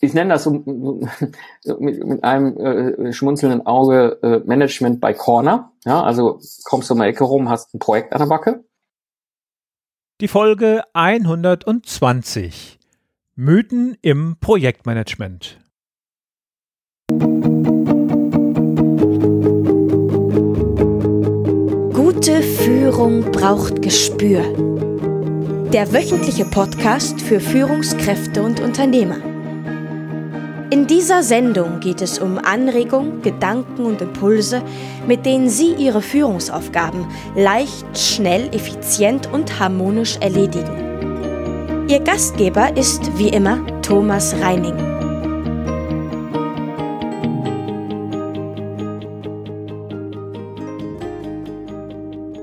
ich 0.00 0.14
nenne 0.14 0.30
das 0.30 0.44
so, 0.44 0.50
mit, 0.50 2.04
mit 2.04 2.24
einem 2.24 2.56
äh, 2.56 3.12
schmunzelnden 3.12 3.66
Auge 3.66 4.18
äh, 4.22 4.38
Management 4.46 5.00
by 5.00 5.12
Corner. 5.12 5.72
Ja, 5.84 6.02
also 6.02 6.40
kommst 6.64 6.88
du 6.88 6.94
um 6.94 7.00
die 7.00 7.06
Ecke 7.06 7.24
rum, 7.24 7.50
hast 7.50 7.74
ein 7.74 7.78
Projekt 7.78 8.12
an 8.12 8.20
der 8.20 8.26
Backe. 8.26 8.64
Die 10.20 10.28
Folge 10.28 10.82
120. 10.94 12.78
Mythen 13.36 13.96
im 14.02 14.36
Projektmanagement. 14.40 15.58
Gute 21.94 22.42
Führung 22.42 23.30
braucht 23.32 23.82
Gespür. 23.82 24.42
Der 25.72 25.92
wöchentliche 25.92 26.44
Podcast 26.44 27.20
für 27.20 27.40
Führungskräfte 27.40 28.42
und 28.42 28.60
Unternehmer. 28.60 29.29
In 30.72 30.86
dieser 30.86 31.24
Sendung 31.24 31.80
geht 31.80 32.00
es 32.00 32.20
um 32.20 32.38
Anregungen, 32.38 33.22
Gedanken 33.22 33.84
und 33.84 34.00
Impulse, 34.00 34.62
mit 35.04 35.26
denen 35.26 35.48
Sie 35.48 35.74
Ihre 35.74 36.00
Führungsaufgaben 36.00 37.08
leicht, 37.34 37.98
schnell, 37.98 38.54
effizient 38.54 39.32
und 39.32 39.58
harmonisch 39.58 40.16
erledigen. 40.18 41.88
Ihr 41.88 41.98
Gastgeber 41.98 42.76
ist 42.76 43.18
wie 43.18 43.30
immer 43.30 43.66
Thomas 43.82 44.32
Reining. 44.40 44.76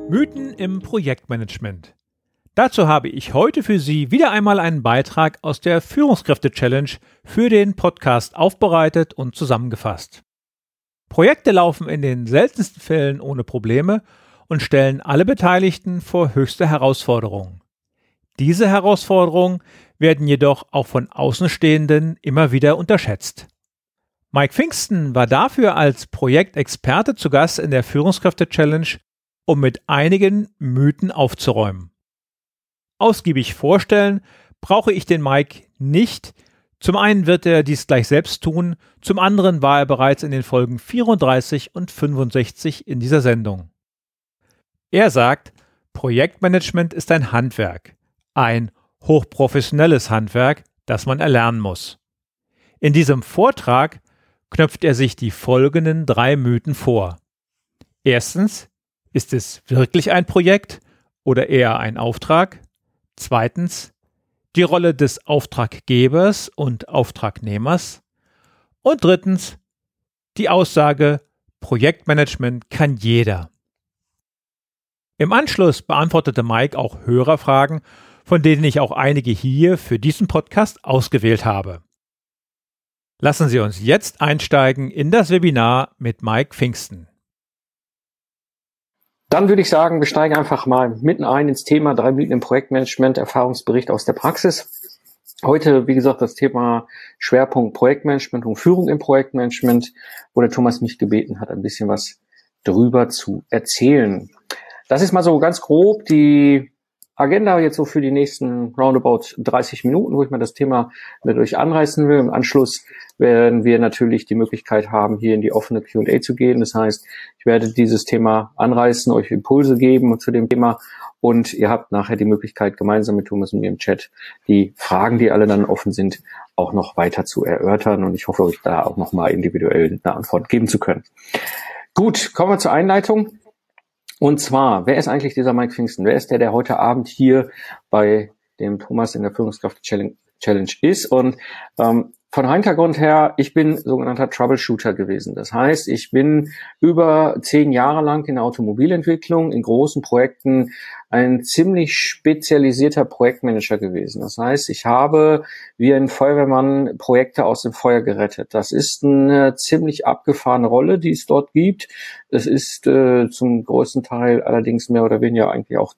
Mythen 0.09 0.53
im 0.53 0.81
Projektmanagement. 0.81 1.96
Dazu 2.57 2.87
habe 2.87 3.07
ich 3.07 3.35
heute 3.35 3.61
für 3.61 3.77
Sie 3.77 4.09
wieder 4.09 4.31
einmal 4.31 4.59
einen 4.59 4.81
Beitrag 4.81 5.37
aus 5.43 5.61
der 5.61 5.79
Führungskräfte-Challenge 5.79 6.89
für 7.23 7.49
den 7.49 7.75
Podcast 7.75 8.35
aufbereitet 8.35 9.13
und 9.13 9.35
zusammengefasst. 9.35 10.23
Projekte 11.07 11.51
laufen 11.51 11.87
in 11.87 12.01
den 12.01 12.25
seltensten 12.25 12.81
Fällen 12.81 13.21
ohne 13.21 13.43
Probleme 13.43 14.01
und 14.47 14.63
stellen 14.63 15.01
alle 15.01 15.23
Beteiligten 15.23 16.01
vor 16.01 16.33
höchste 16.33 16.67
Herausforderungen. 16.67 17.61
Diese 18.39 18.67
Herausforderungen 18.67 19.61
werden 19.99 20.27
jedoch 20.27 20.65
auch 20.71 20.87
von 20.87 21.11
Außenstehenden 21.11 22.17
immer 22.23 22.51
wieder 22.51 22.79
unterschätzt. 22.79 23.45
Mike 24.31 24.55
Pfingsten 24.55 25.13
war 25.13 25.27
dafür 25.27 25.75
als 25.75 26.07
Projektexperte 26.07 27.13
zu 27.13 27.29
Gast 27.29 27.59
in 27.59 27.69
der 27.69 27.83
Führungskräfte-Challenge, 27.83 28.87
um 29.45 29.59
mit 29.59 29.87
einigen 29.87 30.49
Mythen 30.57 31.11
aufzuräumen 31.11 31.91
ausgiebig 32.97 33.53
vorstellen, 33.53 34.21
brauche 34.61 34.91
ich 34.91 35.05
den 35.05 35.21
Mike 35.21 35.63
nicht. 35.77 36.33
Zum 36.79 36.95
einen 36.95 37.25
wird 37.25 37.45
er 37.45 37.63
dies 37.63 37.87
gleich 37.87 38.07
selbst 38.07 38.43
tun, 38.43 38.75
zum 39.01 39.19
anderen 39.19 39.61
war 39.61 39.79
er 39.79 39.85
bereits 39.85 40.23
in 40.23 40.31
den 40.31 40.43
Folgen 40.43 40.79
34 40.79 41.73
und 41.75 41.91
65 41.91 42.87
in 42.87 42.99
dieser 42.99 43.21
Sendung. 43.21 43.69
Er 44.91 45.09
sagt, 45.09 45.53
Projektmanagement 45.93 46.93
ist 46.93 47.11
ein 47.11 47.31
Handwerk, 47.31 47.95
ein 48.35 48.71
hochprofessionelles 49.03 50.09
Handwerk, 50.09 50.63
das 50.85 51.05
man 51.05 51.19
erlernen 51.19 51.59
muss. 51.59 51.99
In 52.79 52.93
diesem 52.93 53.23
Vortrag 53.23 54.01
knöpft 54.49 54.83
er 54.83 54.93
sich 54.93 55.15
die 55.15 55.31
folgenden 55.31 56.05
drei 56.05 56.35
Mythen 56.35 56.75
vor. 56.75 57.17
Erstens, 58.03 58.69
ist 59.13 59.33
es 59.33 59.63
wirklich 59.67 60.11
ein 60.11 60.25
Projekt 60.25 60.79
oder 61.23 61.49
eher 61.49 61.79
ein 61.79 61.97
Auftrag? 61.97 62.61
Zweitens 63.17 63.93
die 64.55 64.63
Rolle 64.63 64.95
des 64.95 65.27
Auftraggebers 65.27 66.49
und 66.55 66.87
Auftragnehmers. 66.87 68.01
Und 68.81 69.03
drittens 69.03 69.57
die 70.37 70.49
Aussage, 70.49 71.21
Projektmanagement 71.59 72.69
kann 72.69 72.95
jeder. 72.95 73.51
Im 75.17 75.33
Anschluss 75.33 75.81
beantwortete 75.81 76.43
Mike 76.43 76.77
auch 76.77 77.05
Hörerfragen, 77.05 77.81
von 78.23 78.41
denen 78.41 78.63
ich 78.63 78.79
auch 78.79 78.91
einige 78.91 79.31
hier 79.31 79.77
für 79.77 79.99
diesen 79.99 80.27
Podcast 80.27 80.83
ausgewählt 80.85 81.43
habe. 81.43 81.81
Lassen 83.19 83.49
Sie 83.49 83.59
uns 83.59 83.81
jetzt 83.81 84.21
einsteigen 84.21 84.91
in 84.91 85.09
das 85.09 85.31
Webinar 85.31 85.95
mit 85.97 86.21
Mike 86.21 86.53
Pfingsten. 86.53 87.07
Dann 89.29 89.49
würde 89.49 89.61
ich 89.61 89.69
sagen, 89.69 89.99
wir 89.99 90.07
steigen 90.07 90.35
einfach 90.35 90.65
mal 90.65 90.95
mitten 91.01 91.25
ein 91.25 91.49
ins 91.49 91.63
Thema 91.63 91.93
drei 91.93 92.11
Minuten 92.11 92.31
im 92.31 92.39
Projektmanagement, 92.39 93.17
Erfahrungsbericht 93.17 93.91
aus 93.91 94.05
der 94.05 94.13
Praxis. 94.13 94.71
Heute, 95.43 95.85
wie 95.85 95.95
gesagt, 95.95 96.21
das 96.21 96.33
Thema 96.33 96.87
Schwerpunkt 97.19 97.75
Projektmanagement 97.75 98.45
und 98.45 98.55
Führung 98.55 98.87
im 98.87 98.99
Projektmanagement, 98.99 99.93
wo 100.33 100.41
der 100.41 100.49
Thomas 100.49 100.81
mich 100.81 100.97
gebeten 100.97 101.41
hat, 101.41 101.49
ein 101.49 101.61
bisschen 101.61 101.89
was 101.89 102.19
drüber 102.63 103.09
zu 103.09 103.43
erzählen. 103.49 104.29
Das 104.87 105.01
ist 105.01 105.11
mal 105.11 105.23
so 105.23 105.37
ganz 105.39 105.59
grob 105.59 106.05
die 106.05 106.71
Agenda 107.17 107.59
jetzt 107.59 107.75
so 107.75 107.83
für 107.83 107.99
die 107.99 108.11
nächsten 108.11 108.75
roundabout 108.77 109.33
30 109.39 109.83
Minuten, 109.83 110.15
wo 110.15 110.21
ich 110.21 110.29
mal 110.29 110.37
das 110.37 110.53
Thema 110.53 110.91
mit 111.23 111.35
euch 111.37 111.57
anreißen 111.57 112.07
will. 112.07 112.19
Im 112.19 112.29
Anschluss 112.29 112.85
werden 113.17 113.63
wir 113.63 113.79
natürlich 113.79 114.25
die 114.25 114.35
Möglichkeit 114.35 114.91
haben, 114.91 115.17
hier 115.17 115.33
in 115.33 115.41
die 115.41 115.51
offene 115.51 115.81
Q&A 115.81 116.21
zu 116.21 116.35
gehen. 116.35 116.59
Das 116.59 116.75
heißt, 116.75 117.05
ich 117.39 117.45
werde 117.47 117.73
dieses 117.73 118.05
Thema 118.05 118.53
anreißen, 118.55 119.11
euch 119.11 119.31
Impulse 119.31 119.77
geben 119.77 120.19
zu 120.19 120.29
dem 120.29 120.47
Thema 120.47 120.77
und 121.19 121.55
ihr 121.55 121.69
habt 121.69 121.91
nachher 121.91 122.17
die 122.17 122.25
Möglichkeit, 122.25 122.77
gemeinsam 122.77 123.15
mit 123.15 123.25
Thomas 123.25 123.51
und 123.51 123.61
mir 123.61 123.69
im 123.69 123.79
Chat 123.79 124.11
die 124.47 124.73
Fragen, 124.75 125.17
die 125.17 125.31
alle 125.31 125.47
dann 125.47 125.65
offen 125.65 125.91
sind, 125.91 126.21
auch 126.55 126.71
noch 126.71 126.97
weiter 126.97 127.25
zu 127.25 127.43
erörtern 127.43 128.03
und 128.03 128.13
ich 128.13 128.27
hoffe, 128.27 128.43
euch 128.43 128.59
da 128.63 128.83
auch 128.83 128.95
nochmal 128.95 129.31
individuell 129.31 129.99
eine 130.03 130.15
Antwort 130.15 130.49
geben 130.49 130.67
zu 130.67 130.77
können. 130.77 131.03
Gut, 131.95 132.33
kommen 132.35 132.51
wir 132.51 132.59
zur 132.59 132.71
Einleitung. 132.71 133.39
Und 134.19 134.39
zwar, 134.39 134.87
wer 134.87 134.97
ist 134.97 135.07
eigentlich 135.07 135.35
dieser 135.35 135.53
Mike 135.53 135.73
Pfingsten? 135.73 136.05
Wer 136.05 136.15
ist 136.15 136.31
der, 136.31 136.39
der 136.39 136.53
heute 136.53 136.79
Abend 136.79 137.07
hier 137.07 137.51
bei 137.89 138.31
dem 138.59 138.79
Thomas 138.79 139.15
in 139.15 139.21
der 139.21 139.31
Führungskraft 139.31 139.81
Challenge, 139.83 140.15
ist? 140.81 141.05
Und 141.05 141.37
ähm, 141.77 142.13
von 142.31 142.51
Hintergrund 142.51 142.99
her, 142.99 143.33
ich 143.37 143.53
bin 143.53 143.77
sogenannter 143.77 144.29
Troubleshooter 144.29 144.93
gewesen. 144.93 145.33
Das 145.33 145.53
heißt, 145.53 145.87
ich 145.87 146.11
bin 146.11 146.51
über 146.81 147.37
zehn 147.41 147.71
Jahre 147.71 148.03
lang 148.03 148.25
in 148.25 148.35
der 148.35 148.43
Automobilentwicklung, 148.43 149.51
in 149.53 149.61
großen 149.61 150.01
Projekten 150.01 150.71
ein 151.09 151.43
ziemlich 151.43 151.95
spezialisierter 151.95 153.05
Projektmanager 153.05 153.77
gewesen. 153.77 154.21
Das 154.21 154.37
heißt, 154.37 154.69
ich 154.69 154.85
habe 154.85 155.45
wie 155.77 155.93
ein 155.93 156.09
Feuerwehrmann 156.09 156.97
Projekte 156.97 157.45
aus 157.45 157.61
dem 157.61 157.71
Feuer 157.71 158.01
gerettet. 158.01 158.53
Das 158.53 158.73
ist 158.73 159.05
eine 159.05 159.55
ziemlich 159.55 160.05
abgefahrene 160.05 160.67
Rolle, 160.67 160.99
die 160.99 161.11
es 161.11 161.25
dort 161.25 161.53
gibt. 161.53 161.87
Es 162.29 162.45
ist 162.45 162.87
äh, 162.87 163.29
zum 163.29 163.63
größten 163.63 164.03
Teil 164.03 164.43
allerdings 164.43 164.89
mehr 164.89 165.05
oder 165.05 165.21
weniger 165.21 165.49
eigentlich 165.49 165.77
auch 165.77 165.93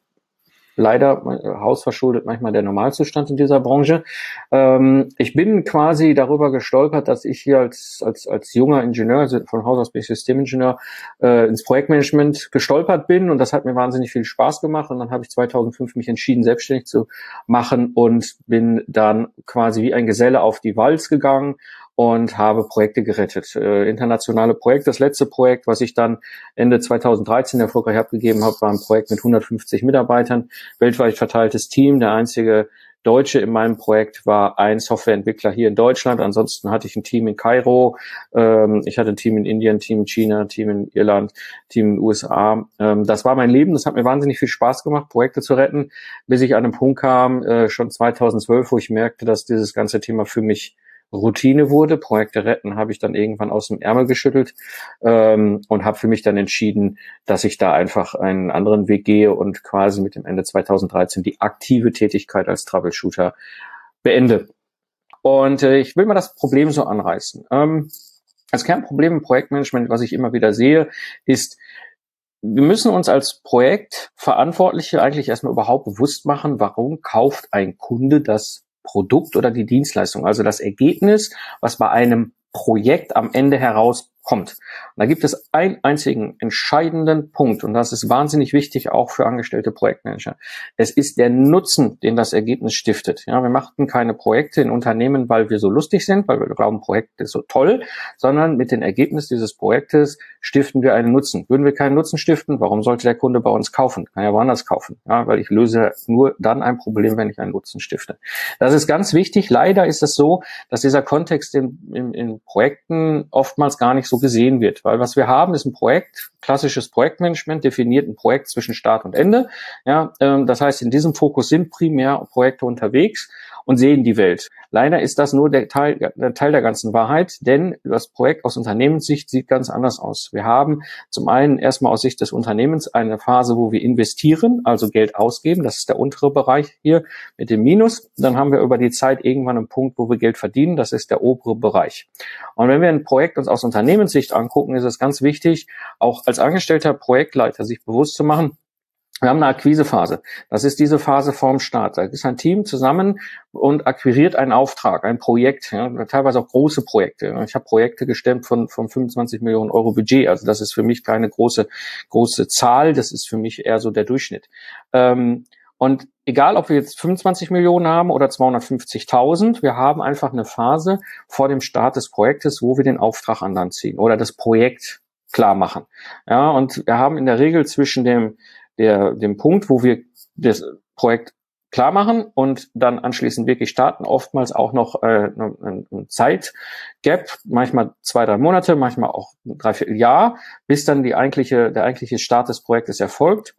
leider 0.80 1.22
hausverschuldet 1.62 2.26
manchmal 2.26 2.52
der 2.52 2.62
Normalzustand 2.62 3.30
in 3.30 3.38
dieser 3.38 3.60
Branche. 3.60 4.04
Ähm, 4.52 5.10
ich 5.18 5.34
bin 5.34 5.64
quasi 5.66 6.14
darüber 6.14 6.52
gestolpert, 6.52 7.08
dass 7.08 7.26
ich 7.26 7.42
hier 7.42 7.60
als, 7.60 8.02
als, 8.04 8.28
als 8.28 8.54
junger 8.54 8.82
Ingenieur, 8.82 9.20
also 9.20 9.40
von 9.46 9.66
Haus 9.66 9.78
aus 9.78 9.92
bin 9.92 10.00
ich 10.00 10.08
Systemingenieur, 10.08 10.80
äh, 11.22 11.48
ins 11.48 11.64
Projektmanagement 11.64 12.52
gestolpert 12.52 13.08
bin 13.08 13.30
und 13.30 13.38
das 13.38 13.54
hat 13.54 13.66
mir 13.66 13.76
wahnsinnig 13.76 14.12
viel 14.12 14.24
Spaß 14.24 14.62
gemacht 14.62 14.90
und 14.90 15.00
dann 15.00 15.12
habe 15.12 15.24
ich 15.24 15.30
2005 15.30 15.96
mich 15.96 16.08
entschieden, 16.08 16.44
selbstständig 16.44 16.86
zu 16.86 17.08
machen 17.46 17.92
und 17.94 18.36
bin 18.48 18.84
dann 18.88 19.28
quasi 19.46 19.82
wie 19.84 19.94
ein 19.94 20.06
Geselle 20.06 20.42
auf 20.42 20.62
die 20.62 20.78
Walz 20.78 21.10
gegangen 21.10 21.56
und 22.00 22.38
habe 22.38 22.64
Projekte 22.64 23.04
gerettet. 23.04 23.58
Äh, 23.58 23.90
internationale 23.90 24.54
Projekte. 24.54 24.86
Das 24.86 25.00
letzte 25.00 25.26
Projekt, 25.26 25.68
was 25.68 25.82
ich 25.82 25.94
dann 25.94 26.20
Ende 26.56 26.80
2013 26.80 27.60
erfolgreich 27.60 27.98
abgegeben 27.98 28.42
habe, 28.46 28.56
war 28.62 28.70
ein 28.70 28.80
Projekt 28.80 29.12
mit 29.12 29.20
150 29.20 29.84
Mitarbeitern, 29.84 30.50
weltweit 30.80 31.18
verteiltes 31.18 31.68
Team. 31.68 32.00
Der 32.00 32.14
einzige 32.14 32.70
Deutsche 33.04 33.40
in 33.40 33.52
meinem 33.52 33.76
Projekt 33.76 34.26
war 34.26 34.58
ein 34.58 34.80
Softwareentwickler 34.80 35.52
hier 35.52 35.68
in 35.68 35.76
Deutschland. 35.76 36.22
Ansonsten 36.22 36.72
hatte 36.72 36.88
ich 36.88 36.96
ein 36.96 37.04
Team 37.04 37.28
in 37.28 37.36
Kairo, 37.36 37.98
ähm, 38.34 38.82
ich 38.86 38.98
hatte 38.98 39.10
ein 39.10 39.18
Team 39.18 39.36
in 39.36 39.44
Indien, 39.44 39.76
ein 39.76 39.80
Team 39.82 40.00
in 40.00 40.08
China, 40.08 40.40
ein 40.40 40.48
Team 40.48 40.70
in 40.70 40.88
Irland, 40.94 41.34
ein 41.34 41.68
Team 41.68 41.86
in 41.88 41.96
den 41.96 42.02
USA. 42.02 42.66
Ähm, 42.80 43.04
das 43.04 43.26
war 43.26 43.36
mein 43.36 43.50
Leben. 43.50 43.74
Das 43.74 43.86
hat 43.86 43.96
mir 43.96 44.06
wahnsinnig 44.06 44.40
viel 44.40 44.48
Spaß 44.48 44.86
gemacht, 44.86 45.10
Projekte 45.10 45.42
zu 45.42 45.54
retten, 45.54 45.92
bis 46.28 46.40
ich 46.40 46.56
an 46.56 46.64
einen 46.64 46.72
Punkt 46.72 47.02
kam, 47.02 47.44
äh, 47.44 47.68
schon 47.68 47.92
2012, 47.92 48.72
wo 48.72 48.78
ich 48.78 48.90
merkte, 48.90 49.26
dass 49.26 49.44
dieses 49.44 49.74
ganze 49.74 50.00
Thema 50.00 50.26
für 50.26 50.42
mich 50.42 50.78
Routine 51.12 51.70
wurde. 51.70 51.98
Projekte 51.98 52.46
retten 52.46 52.76
habe 52.76 52.92
ich 52.92 53.00
dann 53.00 53.16
irgendwann 53.16 53.52
aus 53.52 53.68
dem 53.68 53.82
Ärmel 53.82 54.06
geschüttelt 54.06 54.54
ähm, 55.02 55.62
und 55.68 55.86
habe 55.86 55.98
für 55.98 56.08
mich 56.08 56.22
dann 56.22 56.38
entschieden, 56.38 56.98
dass 57.26 57.44
ich 57.44 57.58
da 57.58 57.74
einfach 57.74 58.16
einen 58.16 58.52
anderen 58.52 58.88
Weg 58.88 59.06
gehe 59.06 59.34
und 59.34 59.64
quasi 59.64 60.02
mit 60.02 60.16
dem 60.16 60.26
Ende 60.26 60.44
2013 60.44 61.24
die 61.24 61.40
aktive 61.42 61.92
Tätigkeit 61.92 62.48
als 62.48 62.66
Troubleshooter 62.66 63.34
beende. 64.04 64.50
Und 65.22 65.64
äh, 65.64 65.78
ich 65.80 65.96
will 65.96 66.06
mal 66.06 66.14
das 66.14 66.36
Problem 66.36 66.72
so 66.72 66.84
anreißen. 66.84 67.46
Ähm, 67.52 67.90
das 68.52 68.64
Kernproblem 68.64 69.14
im 69.14 69.22
Projektmanagement, 69.22 69.90
was 69.90 70.02
ich 70.02 70.14
immer 70.14 70.34
wieder 70.34 70.54
sehe, 70.54 70.90
ist, 71.26 71.58
wir 72.42 72.64
müssen 72.64 72.92
uns 72.92 73.10
als 73.10 73.42
Projektverantwortliche 73.44 75.02
eigentlich 75.02 75.28
erstmal 75.28 75.52
überhaupt 75.52 75.86
bewusst 75.86 76.26
machen, 76.26 76.60
warum 76.60 77.02
kauft 77.02 77.50
ein 77.52 77.78
Kunde 77.78 78.22
das 78.22 78.66
Produkt 78.84 79.36
oder 79.36 79.52
die 79.52 79.66
Dienstleistung, 79.66 80.26
also 80.26 80.44
das 80.44 80.60
Ergebnis, 80.60 81.34
was 81.62 81.78
bei 81.78 81.90
einem 81.90 82.34
Projekt 82.52 83.16
am 83.16 83.32
Ende 83.34 83.58
heraus 83.58 84.12
kommt. 84.24 84.52
Und 84.96 85.02
da 85.02 85.06
gibt 85.06 85.24
es 85.24 85.50
einen 85.52 85.78
einzigen 85.84 86.36
entscheidenden 86.40 87.32
Punkt 87.32 87.64
und 87.64 87.74
das 87.74 87.92
ist 87.92 88.10
wahnsinnig 88.10 88.54
wichtig 88.54 88.92
auch 88.92 89.12
für 89.12 89.26
angestellte 89.26 89.72
Projektmanager. 89.72 90.38
Es 90.78 90.92
ist 90.92 91.18
der 91.18 91.30
Nutzen, 91.30 92.00
den 92.02 92.16
das 92.16 92.34
Ergebnis 92.34 92.74
stiftet. 92.74 93.24
Ja, 93.26 93.42
wir 93.42 93.50
machten 93.50 93.88
keine 93.88 94.14
Projekte 94.14 94.62
in 94.62 94.70
Unternehmen, 94.70 95.30
weil 95.30 95.50
wir 95.50 95.60
so 95.60 95.70
lustig 95.70 96.06
sind, 96.06 96.28
weil 96.28 96.40
wir 96.40 96.48
glauben, 96.48 96.82
Projekt 96.82 97.20
ist 97.22 97.32
so 97.32 97.42
toll, 97.48 97.84
sondern 98.18 98.58
mit 98.58 98.72
dem 98.72 98.82
Ergebnis 98.82 99.28
dieses 99.28 99.56
Projektes 99.56 100.18
stiften 100.42 100.82
wir 100.82 100.94
einen 100.94 101.12
Nutzen. 101.12 101.46
Würden 101.48 101.66
wir 101.66 101.74
keinen 101.74 101.96
Nutzen 101.96 102.18
stiften, 102.18 102.60
warum 102.60 102.84
sollte 102.84 103.04
der 103.04 103.16
Kunde 103.16 103.40
bei 103.40 103.50
uns 103.50 103.72
kaufen? 103.72 104.06
Kann 104.14 104.24
ja 104.24 104.34
woanders 104.34 104.66
kaufen. 104.66 105.00
Ja, 105.08 105.28
weil 105.28 105.40
ich 105.40 105.50
löse 105.50 105.92
nur 106.08 106.36
dann 106.40 106.62
ein 106.62 106.78
Problem, 106.78 107.18
wenn 107.18 107.30
ich 107.30 107.40
einen 107.40 107.52
Nutzen 107.52 107.80
stifte. 107.80 108.20
Das 108.60 108.74
ist 108.74 108.88
ganz 108.88 109.14
wichtig. 109.14 109.50
Leider 109.50 109.86
ist 109.86 110.04
es 110.04 110.16
so, 110.16 110.42
dass 110.70 110.82
dieser 110.82 111.02
Kontext 111.02 111.56
in, 111.56 111.80
in, 111.94 112.14
in 112.14 112.42
Projekten 112.42 113.26
oftmals 113.32 113.78
gar 113.78 113.94
nicht 113.94 114.08
so 114.10 114.18
gesehen 114.18 114.60
wird. 114.60 114.84
Weil 114.84 115.00
was 115.00 115.16
wir 115.16 115.28
haben, 115.28 115.54
ist 115.54 115.66
ein 115.66 115.74
Projekt, 115.74 116.32
klassisches 116.42 116.90
Projektmanagement, 116.90 117.64
definiert 117.64 118.08
ein 118.08 118.16
Projekt 118.16 118.50
zwischen 118.50 118.74
Start 118.74 119.06
und 119.06 119.16
Ende. 119.16 119.50
Ja, 119.86 120.14
ähm, 120.20 120.46
das 120.46 120.62
heißt, 120.62 120.82
in 120.82 120.92
diesem 120.92 121.14
Fokus 121.14 121.50
sind 121.50 121.70
primär 121.70 122.28
Projekte 122.32 122.66
unterwegs 122.66 123.30
und 123.70 123.78
sehen 123.78 124.04
die 124.04 124.18
Welt. 124.18 124.50
Leider 124.72 125.00
ist 125.00 125.20
das 125.20 125.32
nur 125.32 125.52
der 125.52 125.68
Teil, 125.68 126.12
der 126.16 126.34
Teil 126.34 126.52
der 126.52 126.64
ganzen 126.64 126.92
Wahrheit, 126.92 127.38
denn 127.42 127.76
das 127.84 128.08
Projekt 128.08 128.44
aus 128.44 128.58
Unternehmenssicht 128.58 129.30
sieht 129.30 129.48
ganz 129.48 129.70
anders 129.70 130.00
aus. 130.00 130.30
Wir 130.32 130.44
haben 130.44 130.82
zum 131.12 131.28
einen 131.28 131.60
erstmal 131.60 131.94
aus 131.94 132.02
Sicht 132.02 132.20
des 132.20 132.32
Unternehmens 132.32 132.92
eine 132.92 133.20
Phase, 133.20 133.58
wo 133.58 133.72
wir 133.72 133.80
investieren, 133.80 134.62
also 134.64 134.90
Geld 134.90 135.14
ausgeben. 135.14 135.62
Das 135.62 135.78
ist 135.78 135.88
der 135.88 136.00
untere 136.00 136.32
Bereich 136.32 136.80
hier 136.82 137.04
mit 137.38 137.52
dem 137.52 137.62
Minus. 137.62 138.10
Dann 138.18 138.38
haben 138.38 138.52
wir 138.52 138.60
über 138.60 138.80
die 138.80 138.90
Zeit 138.90 139.24
irgendwann 139.24 139.58
einen 139.58 139.68
Punkt, 139.68 140.00
wo 140.00 140.10
wir 140.10 140.18
Geld 140.18 140.40
verdienen. 140.40 140.76
Das 140.76 140.92
ist 140.92 141.12
der 141.12 141.22
obere 141.22 141.56
Bereich. 141.56 142.10
Und 142.56 142.70
wenn 142.70 142.82
wir 142.82 142.90
ein 142.90 143.04
Projekt 143.04 143.38
uns 143.38 143.48
aus 143.48 143.64
Unternehmenssicht 143.64 144.34
angucken, 144.34 144.76
ist 144.76 144.84
es 144.84 144.98
ganz 144.98 145.22
wichtig, 145.22 145.68
auch 146.00 146.26
als 146.26 146.40
angestellter 146.40 146.96
Projektleiter 146.96 147.66
sich 147.66 147.86
bewusst 147.86 148.16
zu 148.16 148.24
machen, 148.24 148.58
wir 149.22 149.30
haben 149.30 149.38
eine 149.38 149.48
Akquisephase. 149.48 150.22
Das 150.50 150.64
ist 150.64 150.80
diese 150.80 151.00
Phase 151.00 151.34
vorm 151.34 151.60
Start. 151.60 151.98
Da 151.98 152.04
ist 152.04 152.26
ein 152.26 152.38
Team 152.38 152.66
zusammen 152.66 153.20
und 153.52 153.88
akquiriert 153.88 154.36
einen 154.36 154.52
Auftrag, 154.52 155.04
ein 155.04 155.20
Projekt, 155.20 155.72
ja, 155.72 155.90
teilweise 156.06 156.40
auch 156.40 156.48
große 156.48 156.84
Projekte. 156.84 157.36
Ich 157.46 157.56
habe 157.56 157.66
Projekte 157.66 158.06
gestemmt 158.06 158.46
von, 158.46 158.68
von 158.70 158.90
25 158.90 159.42
Millionen 159.42 159.72
Euro 159.72 159.94
Budget. 159.94 160.28
Also 160.28 160.46
das 160.46 160.62
ist 160.62 160.74
für 160.74 160.84
mich 160.84 161.04
keine 161.04 161.30
große, 161.30 161.68
große 162.10 162.48
Zahl. 162.48 162.94
Das 162.94 163.12
ist 163.12 163.28
für 163.28 163.38
mich 163.38 163.66
eher 163.66 163.80
so 163.80 163.92
der 163.92 164.06
Durchschnitt. 164.06 164.50
Ähm, 164.94 165.46
und 165.78 166.08
egal, 166.26 166.58
ob 166.58 166.68
wir 166.68 166.76
jetzt 166.76 167.00
25 167.00 167.52
Millionen 167.52 167.88
haben 167.88 168.12
oder 168.12 168.26
250.000, 168.26 169.62
wir 169.64 169.76
haben 169.76 170.02
einfach 170.02 170.34
eine 170.34 170.44
Phase 170.44 171.00
vor 171.30 171.48
dem 171.48 171.62
Start 171.62 171.96
des 171.96 172.10
Projektes, 172.10 172.62
wo 172.62 172.76
wir 172.76 172.84
den 172.84 172.98
Auftrag 172.98 173.42
an 173.42 173.54
Land 173.54 173.74
ziehen 173.74 173.98
oder 173.98 174.18
das 174.18 174.34
Projekt 174.34 175.02
klar 175.32 175.56
machen. 175.56 175.86
Ja, 176.28 176.50
und 176.50 176.86
wir 176.86 176.98
haben 176.98 177.18
in 177.18 177.26
der 177.26 177.40
Regel 177.40 177.66
zwischen 177.66 178.04
dem 178.04 178.38
der, 178.80 179.14
dem 179.14 179.38
Punkt, 179.38 179.70
wo 179.70 179.84
wir 179.84 180.00
das 180.36 180.64
Projekt 180.96 181.34
klar 181.72 181.92
machen 181.92 182.26
und 182.34 182.70
dann 182.74 183.00
anschließend 183.00 183.46
wirklich 183.48 183.70
starten, 183.70 184.06
oftmals 184.06 184.52
auch 184.52 184.74
noch 184.74 185.04
äh, 185.04 185.30
ein, 185.38 185.86
ein 185.92 186.10
Zeitgap, 186.10 187.38
manchmal 187.46 187.94
zwei, 188.02 188.26
drei 188.26 188.38
Monate, 188.38 188.76
manchmal 188.76 189.12
auch 189.12 189.34
drei, 189.46 189.74
vier 189.74 189.96
Jahr, 189.96 190.38
bis 190.66 190.86
dann 190.86 191.04
die 191.04 191.14
eigentliche, 191.14 191.72
der 191.72 191.84
eigentliche 191.84 192.18
Start 192.18 192.50
des 192.50 192.64
Projektes 192.64 193.00
erfolgt. 193.00 193.56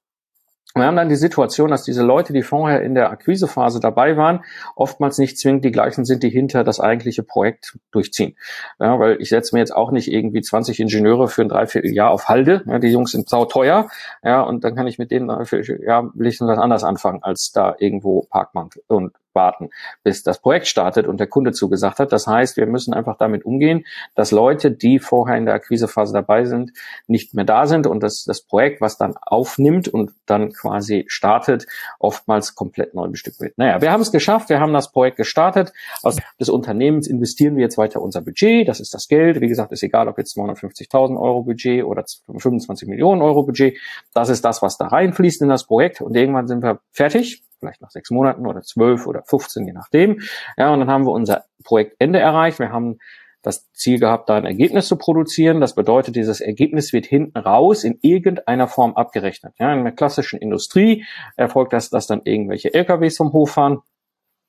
Wir 0.75 0.85
haben 0.85 0.97
dann 0.97 1.09
die 1.09 1.17
Situation, 1.17 1.71
dass 1.71 1.83
diese 1.83 2.05
Leute, 2.05 2.33
die 2.33 2.43
vorher 2.43 2.83
in 2.83 2.95
der 2.95 3.11
Akquisephase 3.11 3.81
dabei 3.81 4.17
waren, 4.17 4.45
oftmals 4.77 5.19
nicht 5.19 5.37
zwingend 5.37 5.65
die 5.65 5.73
gleichen 5.73 6.05
sind, 6.05 6.23
die 6.23 6.31
hinter 6.31 6.63
das 6.63 6.79
eigentliche 6.79 7.25
Projekt 7.25 7.77
durchziehen. 7.91 8.37
Ja, 8.79 8.99
weil 9.01 9.21
ich 9.21 9.31
setze 9.31 9.55
mir 9.55 9.61
jetzt 9.61 9.75
auch 9.75 9.91
nicht 9.91 10.13
irgendwie 10.13 10.43
20 10.43 10.79
Ingenieure 10.79 11.27
für 11.27 11.43
ein 11.43 11.49
Dreivierteljahr 11.49 12.11
auf 12.11 12.29
Halde. 12.29 12.63
Ja, 12.67 12.79
die 12.79 12.89
Jungs 12.89 13.11
sind 13.11 13.29
sau 13.29 13.47
teuer. 13.47 13.89
Ja, 14.23 14.43
und 14.43 14.63
dann 14.63 14.77
kann 14.77 14.87
ich 14.87 14.99
mit 14.99 15.11
denen, 15.11 15.29
ja, 15.29 16.09
will 16.15 16.27
ich 16.27 16.41
was 16.41 16.59
anders 16.59 16.85
anfangen, 16.85 17.23
als 17.23 17.51
da 17.53 17.75
irgendwo 17.79 18.27
Parkbank 18.31 18.79
und 18.87 19.13
warten, 19.35 19.71
bis 20.03 20.23
das 20.23 20.41
Projekt 20.41 20.67
startet 20.67 21.07
und 21.07 21.19
der 21.21 21.27
Kunde 21.27 21.53
zugesagt 21.53 21.99
hat. 21.99 22.13
Das 22.13 22.27
heißt, 22.27 22.57
wir 22.57 22.67
müssen 22.67 22.95
einfach 22.95 23.17
damit 23.17 23.45
umgehen, 23.45 23.85
dass 24.15 24.31
Leute, 24.31 24.71
die 24.71 24.99
vorher 24.99 25.37
in 25.37 25.47
der 25.47 25.55
Akquisephase 25.55 26.13
dabei 26.13 26.45
sind, 26.45 26.73
nicht 27.07 27.35
mehr 27.35 27.45
da 27.45 27.67
sind 27.67 27.87
und 27.87 28.03
dass 28.03 28.25
das 28.25 28.43
Projekt, 28.43 28.81
was 28.81 28.97
dann 28.97 29.15
aufnimmt 29.21 29.89
und 29.89 30.13
dann 30.27 30.53
quasi 30.53 31.05
startet, 31.09 31.67
oftmals 31.99 32.55
komplett 32.55 32.95
neu 32.95 33.09
bestückt 33.09 33.41
wird. 33.41 33.59
Naja, 33.59 33.81
wir 33.81 33.93
haben 33.93 34.01
es 34.01 34.13
geschafft, 34.13 34.49
wir 34.49 34.61
haben 34.61 34.73
das 34.73 34.93
Projekt 34.93 35.17
gestartet. 35.17 35.73
Aus 36.03 36.17
des 36.39 36.49
Unternehmens 36.49 37.07
investieren 37.07 37.57
wir 37.57 37.63
jetzt 37.63 37.79
weiter 37.79 38.01
unser 38.01 38.21
Budget, 38.21 38.69
das 38.69 38.81
ist 38.81 38.95
das 38.95 39.09
Geld. 39.09 39.41
Wie 39.41 39.49
gesagt, 39.49 39.73
ist 39.73 39.83
egal, 39.83 40.09
ob 40.09 40.19
jetzt 40.19 40.37
250.000 40.37 41.21
Euro 41.21 41.43
Budget 41.43 41.85
oder 41.85 42.05
25 42.37 42.89
Millionen 42.89 43.23
Euro 43.23 43.43
Budget. 43.43 43.79
Das 44.15 44.29
ist 44.29 44.45
das, 44.45 44.63
was 44.63 44.77
da 44.77 44.87
reinfließt 44.87 45.43
in 45.43 45.49
das 45.49 45.67
Projekt 45.67 46.01
und 46.01 46.17
irgendwann 46.17 46.47
sind 46.47 46.63
wir 46.63 46.81
fertig 46.93 47.43
vielleicht 47.61 47.81
nach 47.81 47.91
sechs 47.91 48.11
Monaten 48.11 48.47
oder 48.47 48.63
zwölf 48.63 49.07
oder 49.07 49.23
15, 49.23 49.67
je 49.67 49.73
nachdem. 49.73 50.21
Ja, 50.57 50.73
und 50.73 50.81
dann 50.81 50.91
haben 50.91 51.07
wir 51.07 51.13
unser 51.13 51.45
Projektende 51.63 52.19
erreicht. 52.19 52.59
Wir 52.59 52.73
haben 52.73 52.99
das 53.43 53.73
Ziel 53.73 53.99
gehabt, 53.99 54.29
da 54.29 54.37
ein 54.37 54.45
Ergebnis 54.45 54.89
zu 54.89 54.97
produzieren. 54.97 55.61
Das 55.61 55.75
bedeutet, 55.75 56.17
dieses 56.17 56.41
Ergebnis 56.41 56.93
wird 56.93 57.07
hinten 57.07 57.39
raus 57.39 57.85
in 57.85 57.99
irgendeiner 58.03 58.69
Form 58.69 58.95
abgerechnet. 58.95 59.55
Ja, 59.59 59.73
in 59.73 59.85
der 59.85 59.95
klassischen 59.95 60.39
Industrie 60.39 61.05
erfolgt 61.37 61.73
das, 61.73 61.91
dass 61.91 62.07
dann 62.07 62.21
irgendwelche 62.25 62.75
LKWs 62.75 63.17
vom 63.17 63.33
Hof 63.33 63.53
fahren. 63.53 63.79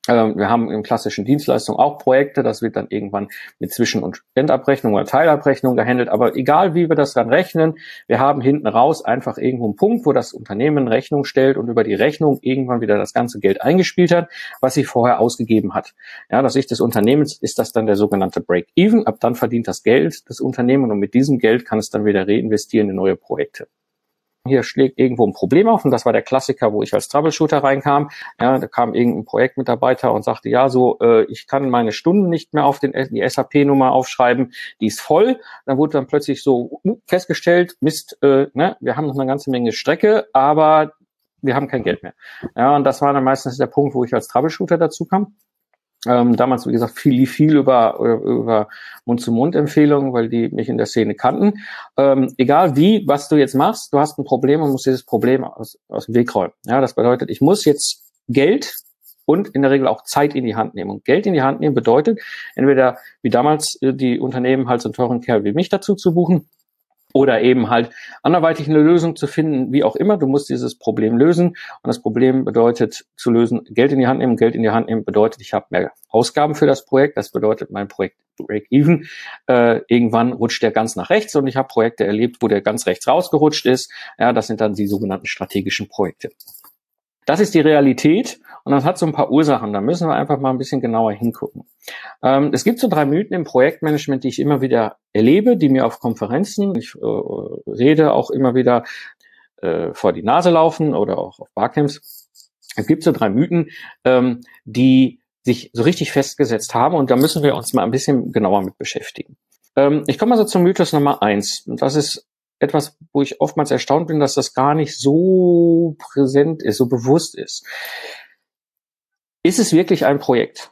Ähm, 0.07 0.36
wir 0.36 0.50
haben 0.50 0.71
in 0.71 0.81
klassischen 0.81 1.25
Dienstleistungen 1.25 1.80
auch 1.80 2.00
Projekte, 2.00 2.42
das 2.42 2.63
wird 2.63 2.75
dann 2.75 2.88
irgendwann 2.89 3.27
mit 3.59 3.71
Zwischen- 3.71 4.01
und 4.01 4.24
Endabrechnung 4.33 4.95
oder 4.95 5.06
Teilabrechnung 5.06 5.75
gehandelt. 5.75 6.09
Aber 6.09 6.36
egal, 6.36 6.74
wie 6.74 6.89
wir 6.89 6.95
das 6.95 7.13
dann 7.13 7.30
rechnen, 7.30 7.75
wir 8.07 8.19
haben 8.19 8.42
hinten 8.42 8.65
raus 8.65 9.06
einfach 9.06 9.38
irgendwo 9.38 9.65
einen 9.65 9.75
Punkt, 9.75 10.06
wo 10.06 10.12
das 10.12 10.33
Unternehmen 10.33 10.88
Rechnung 10.88 11.24
stellt 11.24 11.56
und 11.56 11.69
über 11.69 11.83
die 11.83 11.94
Rechnung 11.94 12.39
irgendwann 12.42 12.81
wieder 12.81 12.98
das 12.98 13.13
ganze 13.13 13.39
Geld 13.39 13.62
eingespielt 13.62 14.12
hat, 14.12 14.30
was 14.59 14.74
sich 14.74 14.88
vorher 14.88 15.19
ausgegeben 15.19 15.75
hat. 15.75 15.94
Ja, 16.31 16.42
aus 16.42 16.53
Sicht 16.53 16.71
des 16.71 16.81
Unternehmens 16.81 17.38
ist 17.38 17.59
das 17.59 17.71
dann 17.71 17.86
der 17.86 17.95
sogenannte 17.95 18.42
Break-Even. 18.42 19.06
Ab 19.06 19.18
dann 19.19 19.36
verdient 19.36 19.68
das 19.68 19.83
Geld 19.83 20.27
das 20.27 20.39
Unternehmen 20.39 20.89
und 20.89 20.98
mit 20.98 21.13
diesem 21.13 21.38
Geld 21.38 21.65
kann 21.65 21.77
es 21.77 21.92
dann 21.92 22.06
wieder 22.06 22.27
reinvestieren 22.27 22.89
in 22.89 22.95
neue 22.95 23.15
Projekte 23.15 23.68
hier 24.48 24.64
schlägt 24.64 24.98
irgendwo 24.98 25.26
ein 25.28 25.34
Problem 25.34 25.68
auf 25.68 25.86
und 25.86 25.92
das 25.92 26.06
war 26.06 26.14
der 26.14 26.24
Klassiker, 26.24 26.74
wo 26.74 26.82
ich 26.82 26.94
als 26.94 27.08
Troubleshooter 27.08 27.64
reinkam. 27.64 28.10
Ja, 28.40 28.58
da 28.58 28.68
kam 28.68 28.94
irgendein 28.94 29.26
Projektmitarbeiter 29.26 30.12
und 30.14 30.24
sagte, 30.24 30.50
ja, 30.50 30.70
so, 30.70 30.98
äh, 31.00 31.24
ich 31.26 31.48
kann 31.48 31.70
meine 31.70 31.92
Stunden 31.92 32.30
nicht 32.30 32.54
mehr 32.54 32.66
auf 32.66 32.80
den, 32.80 32.94
die 33.12 33.28
SAP-Nummer 33.28 33.92
aufschreiben, 33.92 34.54
die 34.80 34.88
ist 34.88 35.00
voll. 35.00 35.39
Dann 35.65 35.77
wurde 35.77 35.94
dann 35.94 36.08
plötzlich 36.08 36.44
so 36.44 36.82
uh, 36.84 36.98
festgestellt, 37.06 37.77
Mist, 37.82 38.18
äh, 38.22 38.48
ne, 38.54 38.77
wir 38.80 38.98
haben 38.98 39.08
noch 39.08 39.15
eine 39.15 39.27
ganze 39.27 39.51
Menge 39.51 39.72
Strecke, 39.74 40.27
aber 40.34 40.94
wir 41.42 41.56
haben 41.56 41.68
kein 41.68 41.84
Geld 41.84 42.01
mehr. 42.04 42.13
Ja, 42.56 42.75
und 42.75 42.84
das 42.84 43.01
war 43.01 43.13
dann 43.13 43.24
meistens 43.24 43.58
der 43.58 43.68
Punkt, 43.68 43.94
wo 43.94 44.04
ich 44.04 44.13
als 44.13 44.27
Troubleshooter 44.27 44.77
dazu 44.77 45.06
kam. 45.06 45.36
Ähm, 46.08 46.36
damals, 46.36 46.65
wie 46.65 46.72
gesagt, 46.72 46.98
viel, 46.98 47.27
viel 47.27 47.55
über, 47.55 48.00
über 48.00 48.67
Mund-zu-Mund-Empfehlungen, 49.05 50.13
weil 50.13 50.29
die 50.29 50.50
mich 50.50 50.67
in 50.67 50.77
der 50.77 50.88
Szene 50.88 51.13
kannten. 51.13 51.60
Ähm, 51.96 52.34
egal 52.38 52.75
wie, 52.75 53.03
was 53.08 53.29
du 53.29 53.36
jetzt 53.36 53.53
machst, 53.53 53.93
du 53.93 54.00
hast 54.00 54.17
ein 54.17 54.24
Problem 54.24 54.62
und 54.62 54.72
musst 54.72 54.88
dieses 54.88 55.03
Problem 55.03 55.43
aus, 55.43 55.77
aus 55.89 56.08
dem 56.08 56.15
Weg 56.15 56.34
räumen. 56.34 56.53
Ja, 56.65 56.81
das 56.81 56.96
bedeutet, 56.96 57.29
ich 57.29 57.39
muss 57.39 57.65
jetzt 57.65 58.03
Geld 58.27 58.74
und 59.25 59.50
in 59.50 59.62
der 59.62 59.72
Regel 59.72 59.88
auch 59.88 60.03
Zeit 60.03 60.34
in 60.36 60.43
die 60.43 60.55
Hand 60.55 60.74
nehmen. 60.74 60.89
Und 60.89 61.05
Geld 61.05 61.27
in 61.27 61.34
die 61.34 61.43
Hand 61.43 61.60
nehmen 61.60 61.75
bedeutet, 61.75 62.20
entweder 62.55 62.98
wie 63.22 63.29
damals 63.29 63.79
äh, 63.81 63.93
die 63.93 64.20
Unternehmen 64.20 64.67
halt 64.67 64.81
so 64.81 64.89
einen 64.89 64.93
teuren 64.93 65.22
Kerl 65.22 65.43
wie 65.43 65.53
mich 65.53 65.70
dazu 65.70 65.96
zu 65.96 66.13
buchen, 66.13 66.50
oder 67.13 67.41
eben 67.41 67.70
halt 67.70 67.91
anderweitig 68.24 68.70
eine 68.70 68.80
Lösung 68.80 69.15
zu 69.15 69.27
finden, 69.27 69.72
wie 69.72 69.84
auch 69.84 69.96
immer. 69.96 70.18
Du 70.18 70.27
musst 70.27 70.50
dieses 70.50 70.77
Problem 70.77 71.18
lösen 71.18 71.50
und 71.50 71.88
das 71.88 72.01
Problem 72.01 72.46
bedeutet 72.46 73.06
zu 73.15 73.32
lösen, 73.32 73.62
Geld 73.70 73.91
in 73.91 74.00
die 74.00 74.08
Hand 74.08 74.20
nehmen. 74.20 74.38
Geld 74.38 74.56
in 74.56 74.63
die 74.63 74.70
Hand 74.70 74.88
nehmen 74.88 75.03
bedeutet, 75.03 75.41
ich 75.41 75.53
habe 75.53 75.68
mehr 75.70 75.91
Ausgaben 76.10 76.56
für 76.56 76.68
das 76.68 76.86
Projekt. 76.86 77.18
Das 77.18 77.32
bedeutet, 77.32 77.72
mein 77.72 77.88
Projekt 77.88 78.18
Break-Even. 78.38 79.08
Äh, 79.48 79.82
irgendwann 79.88 80.34
rutscht 80.34 80.63
der 80.63 80.72
ganz 80.72 80.96
nach 80.96 81.10
rechts 81.10 81.36
und 81.36 81.48
ich 81.48 81.56
habe 81.56 81.68
Projekte 81.68 82.06
erlebt, 82.06 82.38
wo 82.41 82.48
der 82.48 82.62
ganz 82.62 82.86
rechts 82.88 83.08
rausgerutscht 83.08 83.65
ist. 83.65 83.91
Ja, 84.18 84.34
das 84.34 84.48
sind 84.48 84.62
dann 84.62 84.74
die 84.74 84.88
sogenannten 84.88 85.27
strategischen 85.27 85.88
Projekte. 85.88 86.30
Das 87.25 87.39
ist 87.39 87.53
die 87.53 87.62
Realität 87.62 88.40
und 88.63 88.72
das 88.72 88.84
hat 88.84 88.98
so 88.98 89.06
ein 89.06 89.13
paar 89.13 89.32
Ursachen. 89.32 89.74
Da 89.74 89.82
müssen 89.82 90.08
wir 90.08 90.15
einfach 90.15 90.39
mal 90.39 90.50
ein 90.50 90.58
bisschen 90.58 90.82
genauer 90.82 91.13
hingucken. 91.13 91.63
Ähm, 92.24 92.51
es 92.53 92.63
gibt 92.63 92.80
so 92.80 92.88
drei 92.88 93.06
Mythen 93.06 93.36
im 93.36 93.44
Projektmanagement, 93.44 94.24
die 94.24 94.30
ich 94.30 94.39
immer 94.39 94.62
wieder 94.62 94.98
erlebe, 95.13 95.58
die 95.58 95.70
mir 95.70 95.86
auf 95.86 96.00
Konferenzen, 96.00 96.75
ich 96.75 96.96
äh, 96.96 97.72
rede 97.72 98.13
auch 98.13 98.30
immer 98.30 98.56
wieder 98.56 98.84
äh, 99.62 99.94
vor 99.94 100.13
die 100.13 100.24
Nase 100.24 100.50
laufen 100.50 100.94
oder 100.94 101.18
auch 101.18 101.39
auf 101.39 101.50
Barcamps. 101.53 102.30
Es 102.75 102.88
gibt 102.88 103.03
so 103.03 103.12
drei 103.12 103.30
Mythen, 103.30 103.70
ähm, 104.06 104.41
die 104.65 105.20
sich 105.44 105.72
so 105.74 105.84
richtig 105.84 106.12
festgesetzt 106.12 106.75
haben 106.75 106.96
und 106.96 107.10
da 107.10 107.15
müssen 107.15 107.44
wir 107.44 107.56
uns 107.56 107.74
mal 107.74 107.84
ein 107.84 107.91
bisschen 107.91 108.32
genauer 108.32 108.62
mit 108.62 108.77
beschäftigen. 108.77 109.38
Ähm, 109.75 110.03
ich 110.08 110.18
komme 110.18 110.34
also 110.34 110.46
zum 110.46 110.63
Mythos 110.63 110.94
Nummer 110.94 111.22
eins. 111.22 111.63
Und 111.65 111.82
das 111.82 111.96
ist 111.96 112.27
etwas, 112.60 112.98
wo 113.12 113.22
ich 113.22 113.41
oftmals 113.41 113.72
erstaunt 113.72 114.08
bin, 114.08 114.20
dass 114.20 114.36
das 114.36 114.53
gar 114.53 114.75
nicht 114.75 114.98
so 114.98 115.96
präsent 115.98 116.62
ist, 116.62 116.77
so 116.77 116.88
bewusst 116.88 117.36
ist. 117.38 117.65
Ist 119.43 119.60
es 119.60 119.74
wirklich 119.74 120.05
ein 120.05 120.19
Projekt? 120.19 120.71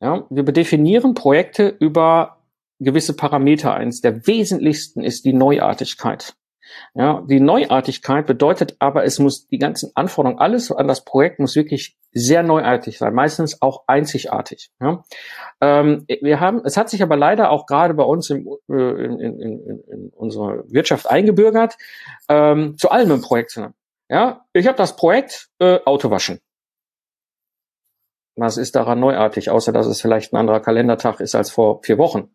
Ja, 0.00 0.26
wir 0.30 0.44
definieren 0.44 1.14
Projekte 1.14 1.68
über 1.68 2.38
gewisse 2.80 3.14
Parameter. 3.14 3.74
Eins 3.74 4.00
der 4.00 4.26
wesentlichsten 4.26 5.04
ist 5.04 5.24
die 5.24 5.32
Neuartigkeit. 5.32 6.34
Ja, 6.94 7.22
die 7.28 7.40
Neuartigkeit 7.40 8.26
bedeutet 8.26 8.76
aber, 8.78 9.04
es 9.04 9.18
muss 9.18 9.46
die 9.48 9.58
ganzen 9.58 9.90
Anforderungen, 9.94 10.40
alles 10.40 10.70
an 10.70 10.88
das 10.88 11.04
Projekt 11.04 11.38
muss 11.38 11.56
wirklich 11.56 11.96
sehr 12.12 12.42
neuartig 12.42 12.98
sein, 12.98 13.14
meistens 13.14 13.60
auch 13.62 13.84
einzigartig. 13.86 14.70
Ja. 14.80 15.04
Ähm, 15.60 16.04
wir 16.06 16.40
haben, 16.40 16.62
es 16.64 16.76
hat 16.76 16.90
sich 16.90 17.02
aber 17.02 17.16
leider 17.16 17.50
auch 17.50 17.66
gerade 17.66 17.94
bei 17.94 18.04
uns 18.04 18.30
im, 18.30 18.46
äh, 18.70 18.74
in, 18.74 19.18
in, 19.18 19.40
in, 19.40 19.80
in 19.90 20.08
unserer 20.14 20.64
Wirtschaft 20.70 21.08
eingebürgert, 21.08 21.76
ähm, 22.28 22.76
zu 22.78 22.90
allem 22.90 23.10
im 23.10 23.20
Projekt. 23.22 23.60
Ja, 24.08 24.44
ich 24.52 24.66
habe 24.66 24.76
das 24.76 24.96
Projekt 24.96 25.48
äh, 25.58 25.78
Autowaschen. 25.84 26.40
Was 28.36 28.56
ist 28.56 28.76
daran 28.76 29.00
neuartig, 29.00 29.50
außer 29.50 29.72
dass 29.72 29.86
es 29.86 30.00
vielleicht 30.00 30.32
ein 30.32 30.36
anderer 30.36 30.60
Kalendertag 30.60 31.20
ist 31.20 31.34
als 31.34 31.50
vor 31.50 31.82
vier 31.82 31.98
Wochen? 31.98 32.30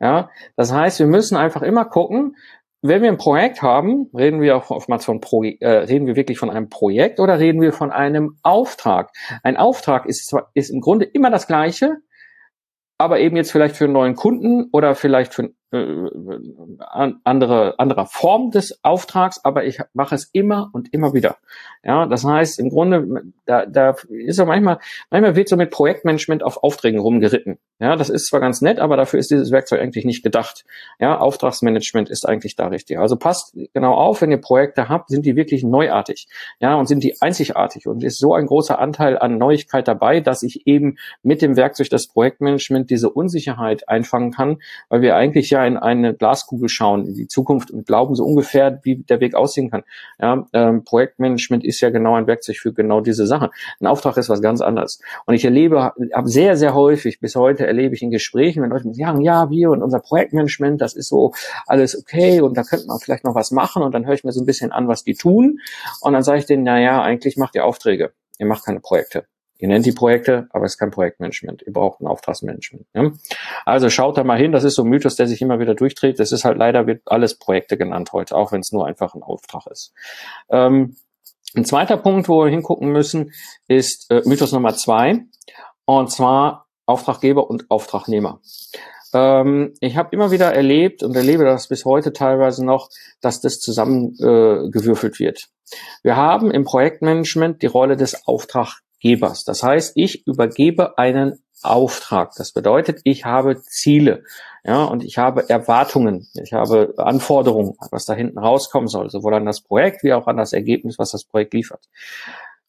Ja, 0.00 0.30
das 0.56 0.72
heißt, 0.72 0.98
wir 1.00 1.06
müssen 1.06 1.36
einfach 1.36 1.62
immer 1.62 1.84
gucken, 1.84 2.36
wenn 2.86 3.02
wir 3.02 3.08
ein 3.08 3.16
Projekt 3.16 3.62
haben, 3.62 4.10
reden 4.14 4.42
wir 4.42 4.56
auch 4.56 4.70
oftmals 4.70 5.06
von 5.06 5.20
Pro, 5.20 5.42
äh, 5.42 5.66
reden 5.66 6.06
wir 6.06 6.16
wirklich 6.16 6.38
von 6.38 6.50
einem 6.50 6.68
Projekt 6.68 7.18
oder 7.18 7.38
reden 7.38 7.62
wir 7.62 7.72
von 7.72 7.90
einem 7.90 8.36
Auftrag? 8.42 9.10
Ein 9.42 9.56
Auftrag 9.56 10.04
ist 10.04 10.28
zwar, 10.28 10.50
ist 10.52 10.68
im 10.68 10.82
Grunde 10.82 11.06
immer 11.06 11.30
das 11.30 11.46
Gleiche, 11.46 11.96
aber 12.98 13.20
eben 13.20 13.36
jetzt 13.36 13.52
vielleicht 13.52 13.76
für 13.76 13.84
einen 13.84 13.94
neuen 13.94 14.14
Kunden 14.16 14.68
oder 14.70 14.94
vielleicht 14.94 15.32
für 15.32 15.50
äh, 15.72 16.08
andere, 17.24 17.78
anderer 17.78 18.06
Form 18.06 18.50
des 18.50 18.84
Auftrags, 18.84 19.40
aber 19.44 19.64
ich 19.64 19.80
mache 19.92 20.14
es 20.14 20.30
immer 20.32 20.70
und 20.72 20.92
immer 20.92 21.14
wieder. 21.14 21.36
Ja, 21.82 22.06
das 22.06 22.24
heißt, 22.24 22.58
im 22.60 22.70
Grunde, 22.70 23.24
da, 23.44 23.66
da 23.66 23.96
ist 24.08 24.36
so 24.36 24.46
manchmal, 24.46 24.78
manchmal 25.10 25.36
wird 25.36 25.48
so 25.48 25.56
mit 25.56 25.70
Projektmanagement 25.70 26.42
auf 26.42 26.62
Aufträgen 26.62 27.00
rumgeritten. 27.00 27.58
Ja, 27.80 27.96
das 27.96 28.08
ist 28.08 28.28
zwar 28.28 28.40
ganz 28.40 28.62
nett, 28.62 28.78
aber 28.78 28.96
dafür 28.96 29.18
ist 29.18 29.30
dieses 29.30 29.50
Werkzeug 29.50 29.80
eigentlich 29.80 30.04
nicht 30.04 30.22
gedacht. 30.22 30.64
Ja, 31.00 31.18
Auftragsmanagement 31.18 32.08
ist 32.08 32.26
eigentlich 32.26 32.54
da 32.56 32.68
richtig. 32.68 32.98
Also 32.98 33.16
passt 33.16 33.56
genau 33.74 33.94
auf, 33.94 34.22
wenn 34.22 34.30
ihr 34.30 34.40
Projekte 34.40 34.88
habt, 34.88 35.10
sind 35.10 35.26
die 35.26 35.34
wirklich 35.34 35.64
neuartig. 35.64 36.28
Ja, 36.60 36.76
und 36.76 36.86
sind 36.86 37.02
die 37.02 37.20
einzigartig 37.20 37.86
und 37.88 38.04
ist 38.04 38.18
so 38.18 38.32
ein 38.32 38.46
großer 38.46 38.78
Anteil 38.78 39.18
an 39.18 39.38
Neuigkeit 39.38 39.88
dabei, 39.88 40.20
dass 40.20 40.42
ich 40.42 40.66
eben 40.66 40.96
mit 41.22 41.42
dem 41.42 41.56
Werkzeug 41.56 41.90
des 41.90 42.08
Projektmanagement 42.08 42.90
diese 42.90 43.10
Unsicherheit 43.10 43.88
einfangen 43.88 44.30
kann, 44.30 44.58
weil 44.88 45.02
wir 45.02 45.16
eigentlich 45.16 45.50
ja 45.54 45.64
in 45.64 45.76
eine 45.76 46.14
Glaskugel 46.14 46.68
schauen, 46.68 47.06
in 47.06 47.14
die 47.14 47.28
Zukunft 47.28 47.70
und 47.70 47.86
glauben 47.86 48.14
so 48.14 48.24
ungefähr, 48.24 48.80
wie 48.82 48.96
der 48.96 49.20
Weg 49.20 49.34
aussehen 49.34 49.70
kann. 49.70 49.84
Ja, 50.18 50.46
ähm, 50.52 50.84
Projektmanagement 50.84 51.64
ist 51.64 51.80
ja 51.80 51.90
genau 51.90 52.14
ein 52.14 52.26
Werkzeug 52.26 52.56
für 52.56 52.72
genau 52.72 53.00
diese 53.00 53.26
Sache. 53.26 53.50
Ein 53.80 53.86
Auftrag 53.86 54.16
ist 54.16 54.28
was 54.28 54.42
ganz 54.42 54.60
anderes. 54.60 55.00
Und 55.26 55.34
ich 55.34 55.44
erlebe, 55.44 55.92
habe 56.12 56.28
sehr, 56.28 56.56
sehr 56.56 56.74
häufig, 56.74 57.20
bis 57.20 57.36
heute 57.36 57.66
erlebe 57.66 57.94
ich 57.94 58.02
in 58.02 58.10
Gesprächen, 58.10 58.62
wenn 58.62 58.70
Leute 58.70 58.92
sagen, 58.92 59.20
ja, 59.20 59.50
wir 59.50 59.70
und 59.70 59.82
unser 59.82 60.00
Projektmanagement, 60.00 60.80
das 60.80 60.94
ist 60.94 61.08
so 61.08 61.32
alles 61.66 61.98
okay 61.98 62.40
und 62.40 62.56
da 62.56 62.62
könnte 62.62 62.86
man 62.86 62.98
vielleicht 62.98 63.24
noch 63.24 63.34
was 63.34 63.50
machen 63.50 63.82
und 63.82 63.94
dann 63.94 64.06
höre 64.06 64.14
ich 64.14 64.24
mir 64.24 64.32
so 64.32 64.42
ein 64.42 64.46
bisschen 64.46 64.72
an, 64.72 64.88
was 64.88 65.04
die 65.04 65.14
tun 65.14 65.60
und 66.00 66.12
dann 66.12 66.22
sage 66.22 66.40
ich 66.40 66.46
denen, 66.46 66.64
na 66.64 66.80
ja, 66.80 67.02
eigentlich 67.02 67.36
macht 67.36 67.54
ihr 67.54 67.64
Aufträge, 67.64 68.12
ihr 68.38 68.46
macht 68.46 68.64
keine 68.64 68.80
Projekte. 68.80 69.26
Ihr 69.58 69.68
nennt 69.68 69.86
die 69.86 69.92
Projekte, 69.92 70.48
aber 70.50 70.64
es 70.64 70.72
ist 70.72 70.78
kein 70.78 70.90
Projektmanagement. 70.90 71.62
Ihr 71.62 71.72
braucht 71.72 72.00
ein 72.00 72.06
Auftragsmanagement. 72.06 72.86
Ja? 72.94 73.12
Also 73.64 73.88
schaut 73.88 74.18
da 74.18 74.24
mal 74.24 74.38
hin. 74.38 74.52
Das 74.52 74.64
ist 74.64 74.74
so 74.74 74.82
ein 74.82 74.88
Mythos, 74.88 75.16
der 75.16 75.26
sich 75.26 75.40
immer 75.40 75.60
wieder 75.60 75.74
durchdreht. 75.74 76.18
Das 76.18 76.32
ist 76.32 76.44
halt 76.44 76.58
leider 76.58 76.86
wird 76.86 77.02
alles 77.06 77.38
Projekte 77.38 77.76
genannt 77.76 78.12
heute, 78.12 78.36
auch 78.36 78.52
wenn 78.52 78.60
es 78.60 78.72
nur 78.72 78.86
einfach 78.86 79.14
ein 79.14 79.22
Auftrag 79.22 79.66
ist. 79.68 79.92
Ähm, 80.48 80.96
ein 81.56 81.64
zweiter 81.64 81.96
Punkt, 81.96 82.28
wo 82.28 82.44
wir 82.44 82.50
hingucken 82.50 82.90
müssen, 82.90 83.32
ist 83.68 84.10
äh, 84.10 84.22
Mythos 84.24 84.52
Nummer 84.52 84.74
zwei. 84.74 85.24
Und 85.84 86.10
zwar 86.10 86.66
Auftraggeber 86.86 87.48
und 87.48 87.70
Auftragnehmer. 87.70 88.40
Ähm, 89.14 89.74
ich 89.80 89.96
habe 89.96 90.08
immer 90.12 90.32
wieder 90.32 90.52
erlebt 90.52 91.02
und 91.02 91.14
erlebe 91.14 91.44
das 91.44 91.68
bis 91.68 91.84
heute 91.84 92.12
teilweise 92.12 92.64
noch, 92.64 92.90
dass 93.20 93.40
das 93.40 93.60
zusammengewürfelt 93.60 95.16
äh, 95.16 95.18
wird. 95.20 95.48
Wir 96.02 96.16
haben 96.16 96.50
im 96.50 96.64
Projektmanagement 96.64 97.62
die 97.62 97.66
Rolle 97.66 97.96
des 97.96 98.26
Auftrag 98.26 98.80
Gebers. 99.04 99.44
Das 99.44 99.62
heißt, 99.62 99.92
ich 99.96 100.26
übergebe 100.26 100.96
einen 100.96 101.38
Auftrag. 101.62 102.32
Das 102.36 102.52
bedeutet, 102.52 103.02
ich 103.04 103.26
habe 103.26 103.60
Ziele, 103.60 104.24
ja, 104.64 104.84
und 104.84 105.04
ich 105.04 105.18
habe 105.18 105.48
Erwartungen, 105.50 106.26
ich 106.42 106.54
habe 106.54 106.94
Anforderungen, 106.96 107.74
was 107.90 108.06
da 108.06 108.14
hinten 108.14 108.38
rauskommen 108.38 108.88
soll, 108.88 109.10
sowohl 109.10 109.34
an 109.34 109.44
das 109.44 109.60
Projekt 109.60 110.02
wie 110.04 110.14
auch 110.14 110.26
an 110.26 110.38
das 110.38 110.54
Ergebnis, 110.54 110.98
was 110.98 111.10
das 111.10 111.24
Projekt 111.24 111.52
liefert. 111.52 111.86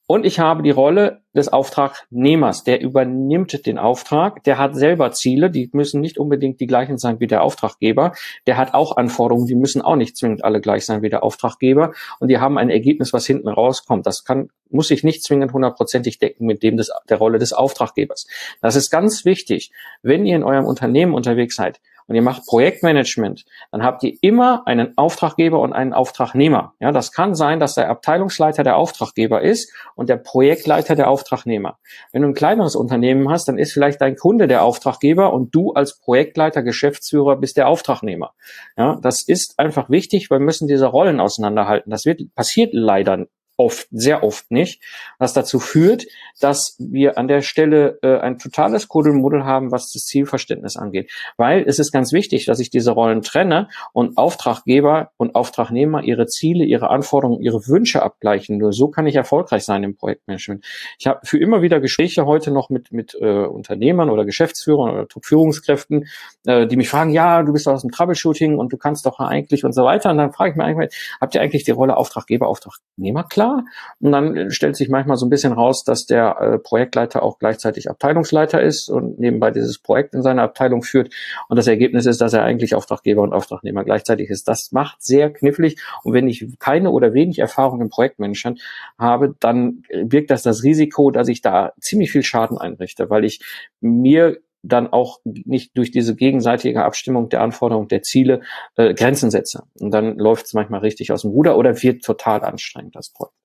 Und 0.08 0.24
ich 0.24 0.40
habe 0.40 0.62
die 0.62 0.72
Rolle 0.72 1.22
des 1.36 1.52
Auftragnehmers, 1.52 2.64
der 2.64 2.80
übernimmt 2.80 3.66
den 3.66 3.80
Auftrag, 3.80 4.44
der 4.44 4.60
hat 4.60 4.76
selber 4.76 5.12
Ziele, 5.12 5.50
die 5.50 5.70
müssen 5.74 6.00
nicht 6.00 6.20
unbedingt 6.20 6.60
die 6.60 6.68
gleichen 6.68 7.00
sein 7.00 7.20
wie 7.20 7.26
der 7.26 7.42
Auftraggeber, 7.42 8.14
der 8.46 8.58
hat 8.58 8.76
auch 8.76 8.98
Anforderungen, 8.98 9.48
die 9.48 9.56
müssen 9.56 9.82
auch 9.82 9.96
nicht 9.96 10.16
zwingend 10.16 10.44
alle 10.44 10.62
gleich 10.62 10.86
sein 10.86 11.02
wie 11.02 11.10
der 11.10 11.24
Auftraggeber 11.24 11.94
und 12.20 12.28
die 12.28 12.38
haben 12.38 12.60
ein 12.60 12.70
Ergebnis, 12.70 13.14
was 13.14 13.26
hinten 13.26 13.48
rauskommt. 13.48 14.06
Das 14.06 14.24
kann, 14.24 14.50
muss 14.70 14.90
sich 14.90 15.04
nicht 15.04 15.24
zwingend 15.24 15.54
hundertprozentig 15.54 16.20
decken 16.20 16.46
mit 16.46 16.62
dem 16.62 16.78
des, 16.78 16.92
der 17.10 17.18
Rolle 17.18 17.40
des 17.40 17.54
Auftraggebers. 17.54 18.28
Das 18.62 18.76
ist 18.76 18.92
ganz 18.92 19.26
wichtig, 19.26 19.72
wenn 20.04 20.26
ihr 20.28 20.36
in 20.36 20.44
eurem 20.44 20.66
Unternehmen 20.66 21.16
unterwegs 21.16 21.56
seid 21.56 21.80
und 22.08 22.16
ihr 22.16 22.22
macht 22.22 22.46
Projektmanagement, 22.46 23.46
dann 23.72 23.84
habt 23.84 24.04
ihr 24.04 24.14
immer 24.22 24.64
einen 24.66 24.98
Auftraggeber 24.98 25.60
und 25.60 25.74
einen 25.74 25.94
Auftragnehmer. 25.94 26.74
Ja, 26.80 26.92
das 26.92 27.12
kann 27.12 27.36
sein, 27.36 27.60
dass 27.60 27.76
der 27.76 27.90
Abteilungsleiter 27.90 28.64
der 28.64 28.78
Auftraggeber 28.78 29.42
ist 29.42 29.74
und 29.96 30.10
der 30.10 30.18
Projektleiter 30.18 30.96
der 30.96 31.10
Auftragnehmer. 31.10 31.78
Wenn 32.12 32.22
du 32.22 32.30
ein 32.30 32.34
kleineres 32.34 32.76
Unternehmen 32.76 33.30
hast, 33.30 33.48
dann 33.48 33.58
ist 33.58 33.74
vielleicht 33.74 34.02
dein 34.02 34.16
Kunde 34.16 34.48
der 34.48 34.64
Auftraggeber 34.64 35.34
und 35.34 35.54
du 35.54 35.74
als 35.74 36.00
Projektleiter, 36.00 36.64
Geschäftsführer 36.64 37.38
bist 37.38 37.58
der 37.58 37.68
Auftragnehmer. 37.68 38.34
Ja, 38.78 39.00
das 39.02 39.22
ist 39.28 39.58
einfach 39.58 39.90
wichtig, 39.90 40.30
weil 40.30 40.40
wir 40.40 40.46
müssen 40.46 40.68
diese 40.68 40.88
Rollen 40.88 41.20
auseinanderhalten. 41.20 41.90
Das 41.90 42.06
wird, 42.06 42.22
passiert 42.36 42.70
leider 42.74 43.26
oft, 43.58 43.88
sehr 43.92 44.24
oft 44.24 44.50
nicht, 44.52 44.82
was 45.20 45.34
dazu 45.34 45.60
führt, 45.60 46.06
dass 46.40 46.76
wir 46.80 47.18
an 47.18 47.28
der 47.28 47.42
Stelle 47.42 48.00
äh, 48.02 48.18
ein 48.20 48.38
totales 48.38 48.88
Kuddelmuddel 48.88 49.46
haben, 49.46 49.72
was 49.72 49.92
das 49.92 50.04
Zielverständnis 50.04 50.78
angeht. 50.78 51.12
Weil 51.38 51.64
es 51.68 51.80
ist 51.80 51.92
ganz 51.92 52.12
wichtig, 52.12 52.46
dass 52.46 52.60
ich 52.60 52.70
diese 52.70 52.92
Rollen 52.92 53.22
trenne 53.22 53.70
und 53.94 54.18
Auftraggeber 54.18 55.12
und 55.18 55.36
Auftragnehmer 55.36 56.04
ihre 56.04 56.28
Ziele, 56.28 56.66
ihre 56.66 56.90
Anforderungen, 56.90 57.42
ihre 57.42 57.68
Wünsche 57.68 58.04
abgleichen. 58.04 58.58
Nur 58.58 58.74
so 58.74 58.90
kann 58.90 59.08
ich 59.08 59.16
erfolgreich 59.16 59.64
sein 59.64 59.84
im 59.84 59.96
Projektmanagement. 59.96 60.66
Ich 61.00 61.08
habe 61.08 61.20
für 61.24 61.38
immer 61.38 61.62
wieder 61.62 61.80
Gespräche 61.80 62.26
heute 62.26 62.52
noch 62.52 62.70
mit, 62.70 62.92
mit 62.92 63.16
äh, 63.20 63.46
Unternehmern 63.46 64.10
oder 64.10 64.26
Geschäftsführern 64.26 64.92
oder 64.92 65.08
Führungskräften, 65.22 66.08
äh, 66.46 66.68
die 66.68 66.76
mich 66.76 66.90
fragen, 66.90 67.12
ja, 67.12 67.42
du 67.44 67.54
bist 67.54 67.68
aus 67.68 67.82
dem 67.82 67.92
Troubleshooting 67.92 68.58
und 68.58 68.74
du 68.74 68.78
kannst 68.78 69.06
doch 69.06 69.20
eigentlich 69.20 69.64
und 69.64 69.74
so 69.74 69.84
weiter. 69.84 70.12
Und 70.12 70.18
dann 70.18 70.34
frage 70.34 70.52
ich 70.52 70.56
mir 70.58 70.66
eigentlich, 70.66 70.96
habt 71.22 71.36
ihr 71.36 71.42
eigentlich 71.42 71.64
die 71.64 71.72
Rolle 71.72 71.98
Auftraggeber, 71.98 72.48
Auftragnehmer 72.48 73.24
klar? 73.24 73.45
Klar. 73.46 73.66
Und 74.00 74.12
dann 74.12 74.52
stellt 74.52 74.76
sich 74.76 74.90
manchmal 74.90 75.18
so 75.18 75.26
ein 75.26 75.30
bisschen 75.30 75.54
raus, 75.54 75.84
dass 75.84 76.06
der 76.06 76.38
äh, 76.40 76.60
Projektleiter 76.60 77.24
auch 77.24 77.40
gleichzeitig 77.40 77.90
Abteilungsleiter 77.90 78.62
ist 78.62 78.90
und 78.90 79.20
nebenbei 79.20 79.52
dieses 79.52 79.80
Projekt 79.80 80.14
in 80.14 80.22
seiner 80.22 80.44
Abteilung 80.44 80.84
führt. 80.84 81.14
Und 81.48 81.58
das 81.58 81.68
Ergebnis 81.68 82.06
ist, 82.06 82.22
dass 82.22 82.34
er 82.34 82.44
eigentlich 82.44 82.76
Auftraggeber 82.76 83.22
und 83.22 83.34
Auftragnehmer 83.34 83.84
gleichzeitig 83.84 84.30
ist. 84.30 84.48
Das 84.48 84.72
macht 84.72 85.04
sehr 85.04 85.32
knifflig. 85.32 85.82
Und 86.04 86.14
wenn 86.14 86.28
ich 86.28 86.46
keine 86.60 86.92
oder 86.92 87.14
wenig 87.14 87.40
Erfahrung 87.40 87.82
im 87.82 87.90
Projektmanagement 87.90 88.62
habe, 88.98 89.36
dann 89.40 89.84
birgt 90.04 90.32
das 90.32 90.44
das 90.44 90.64
Risiko, 90.64 91.12
dass 91.12 91.28
ich 91.28 91.42
da 91.42 91.74
ziemlich 91.80 92.12
viel 92.12 92.24
Schaden 92.24 92.58
einrichte, 92.58 93.10
weil 93.10 93.26
ich 93.26 93.42
mir 93.82 94.38
dann 94.68 94.92
auch 94.92 95.20
nicht 95.24 95.78
durch 95.78 95.92
diese 95.92 96.16
gegenseitige 96.16 96.84
Abstimmung 96.84 97.30
der 97.30 97.42
Anforderungen 97.42 97.88
der 97.88 98.02
Ziele 98.02 98.42
äh, 98.76 98.94
Grenzen 98.94 99.32
setze. 99.32 99.64
Und 99.80 99.92
dann 99.92 100.18
läuft 100.18 100.46
es 100.46 100.54
manchmal 100.54 100.82
richtig 100.82 101.12
aus 101.12 101.22
dem 101.22 101.32
Ruder 101.32 101.58
oder 101.58 101.82
wird 101.82 102.04
total 102.04 102.44
anstrengend, 102.44 102.96
das 102.96 103.10
Projekt. 103.10 103.36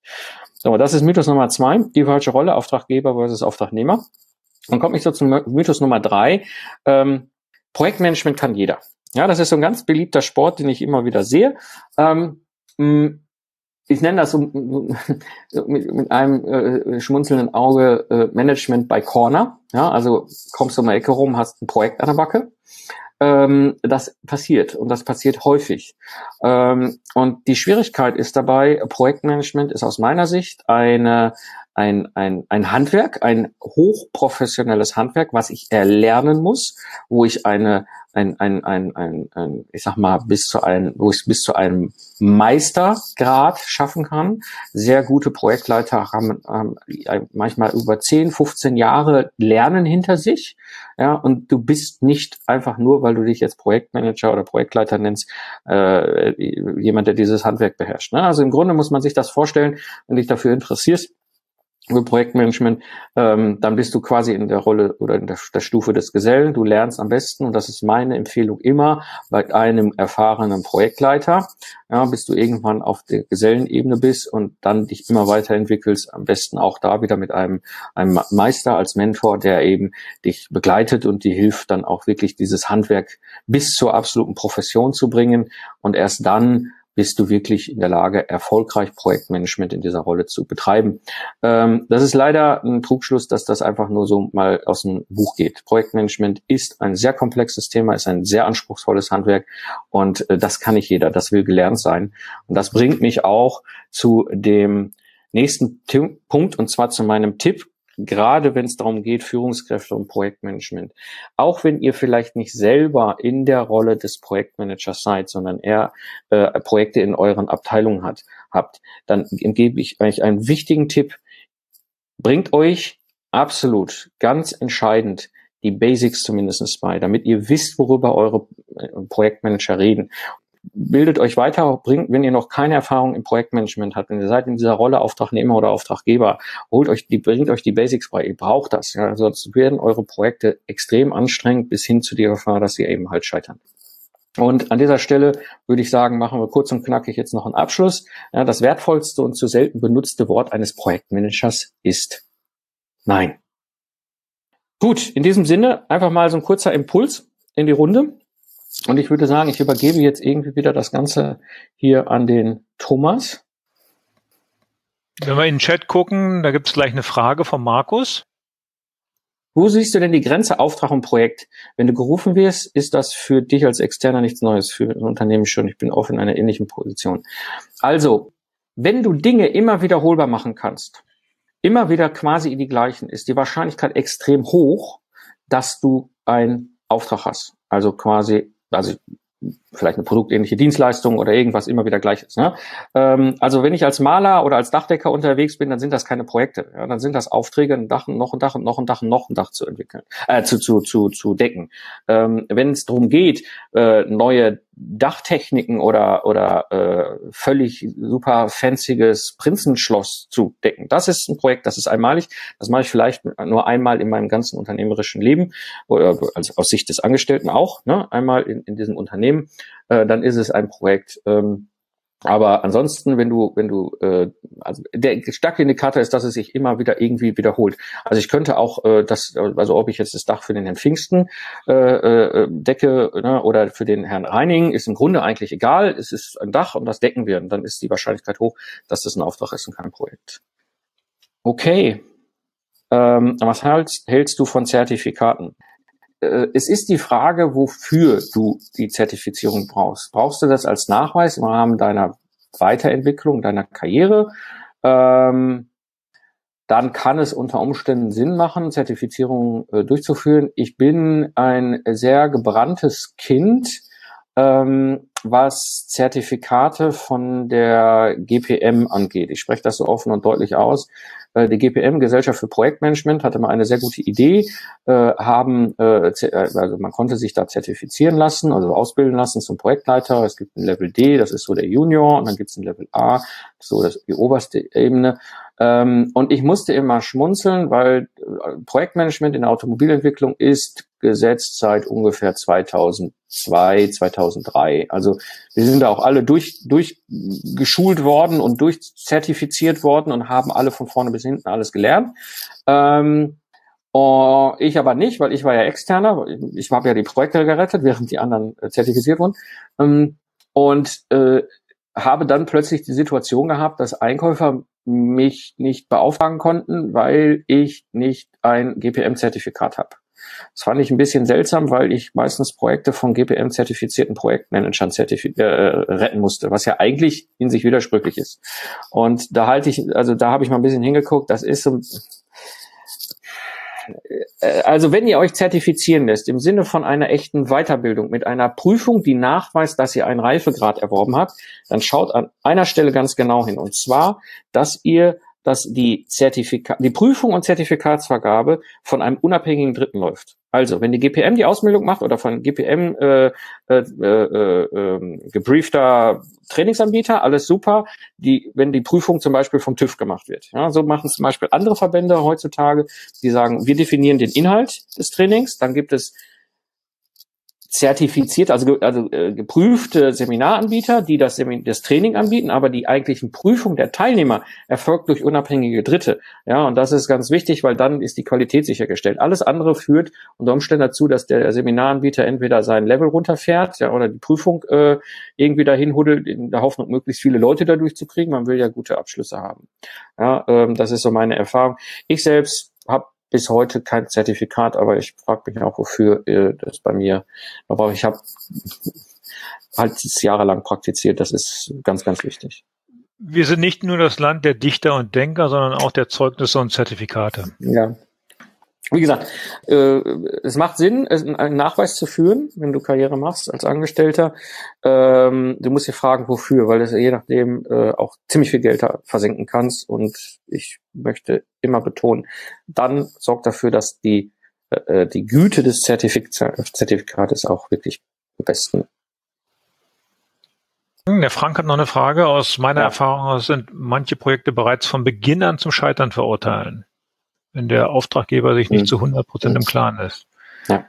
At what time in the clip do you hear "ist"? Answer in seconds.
0.94-1.02, 9.38-9.48, 28.16-28.36, 29.72-29.82, 67.68-67.82, 92.02-92.14, 96.48-96.80, 97.94-98.08, 151.82-152.30, 172.74-172.94, 183.08-183.26, 192.22-192.36, 211.06-211.28, 211.76-211.86, 220.22-220.36, 226.02-226.12, 234.72-234.86, 236.12-236.38, 237.64-237.80, 239.54-239.66, 246.68-246.88, 281.30-281.44, 290.38-290.88, 328.18-328.40, 331.42-331.62, 376.90-377.06, 378.02-378.18, 390.90-391.02, 401.32-401.72, 439.98-440.26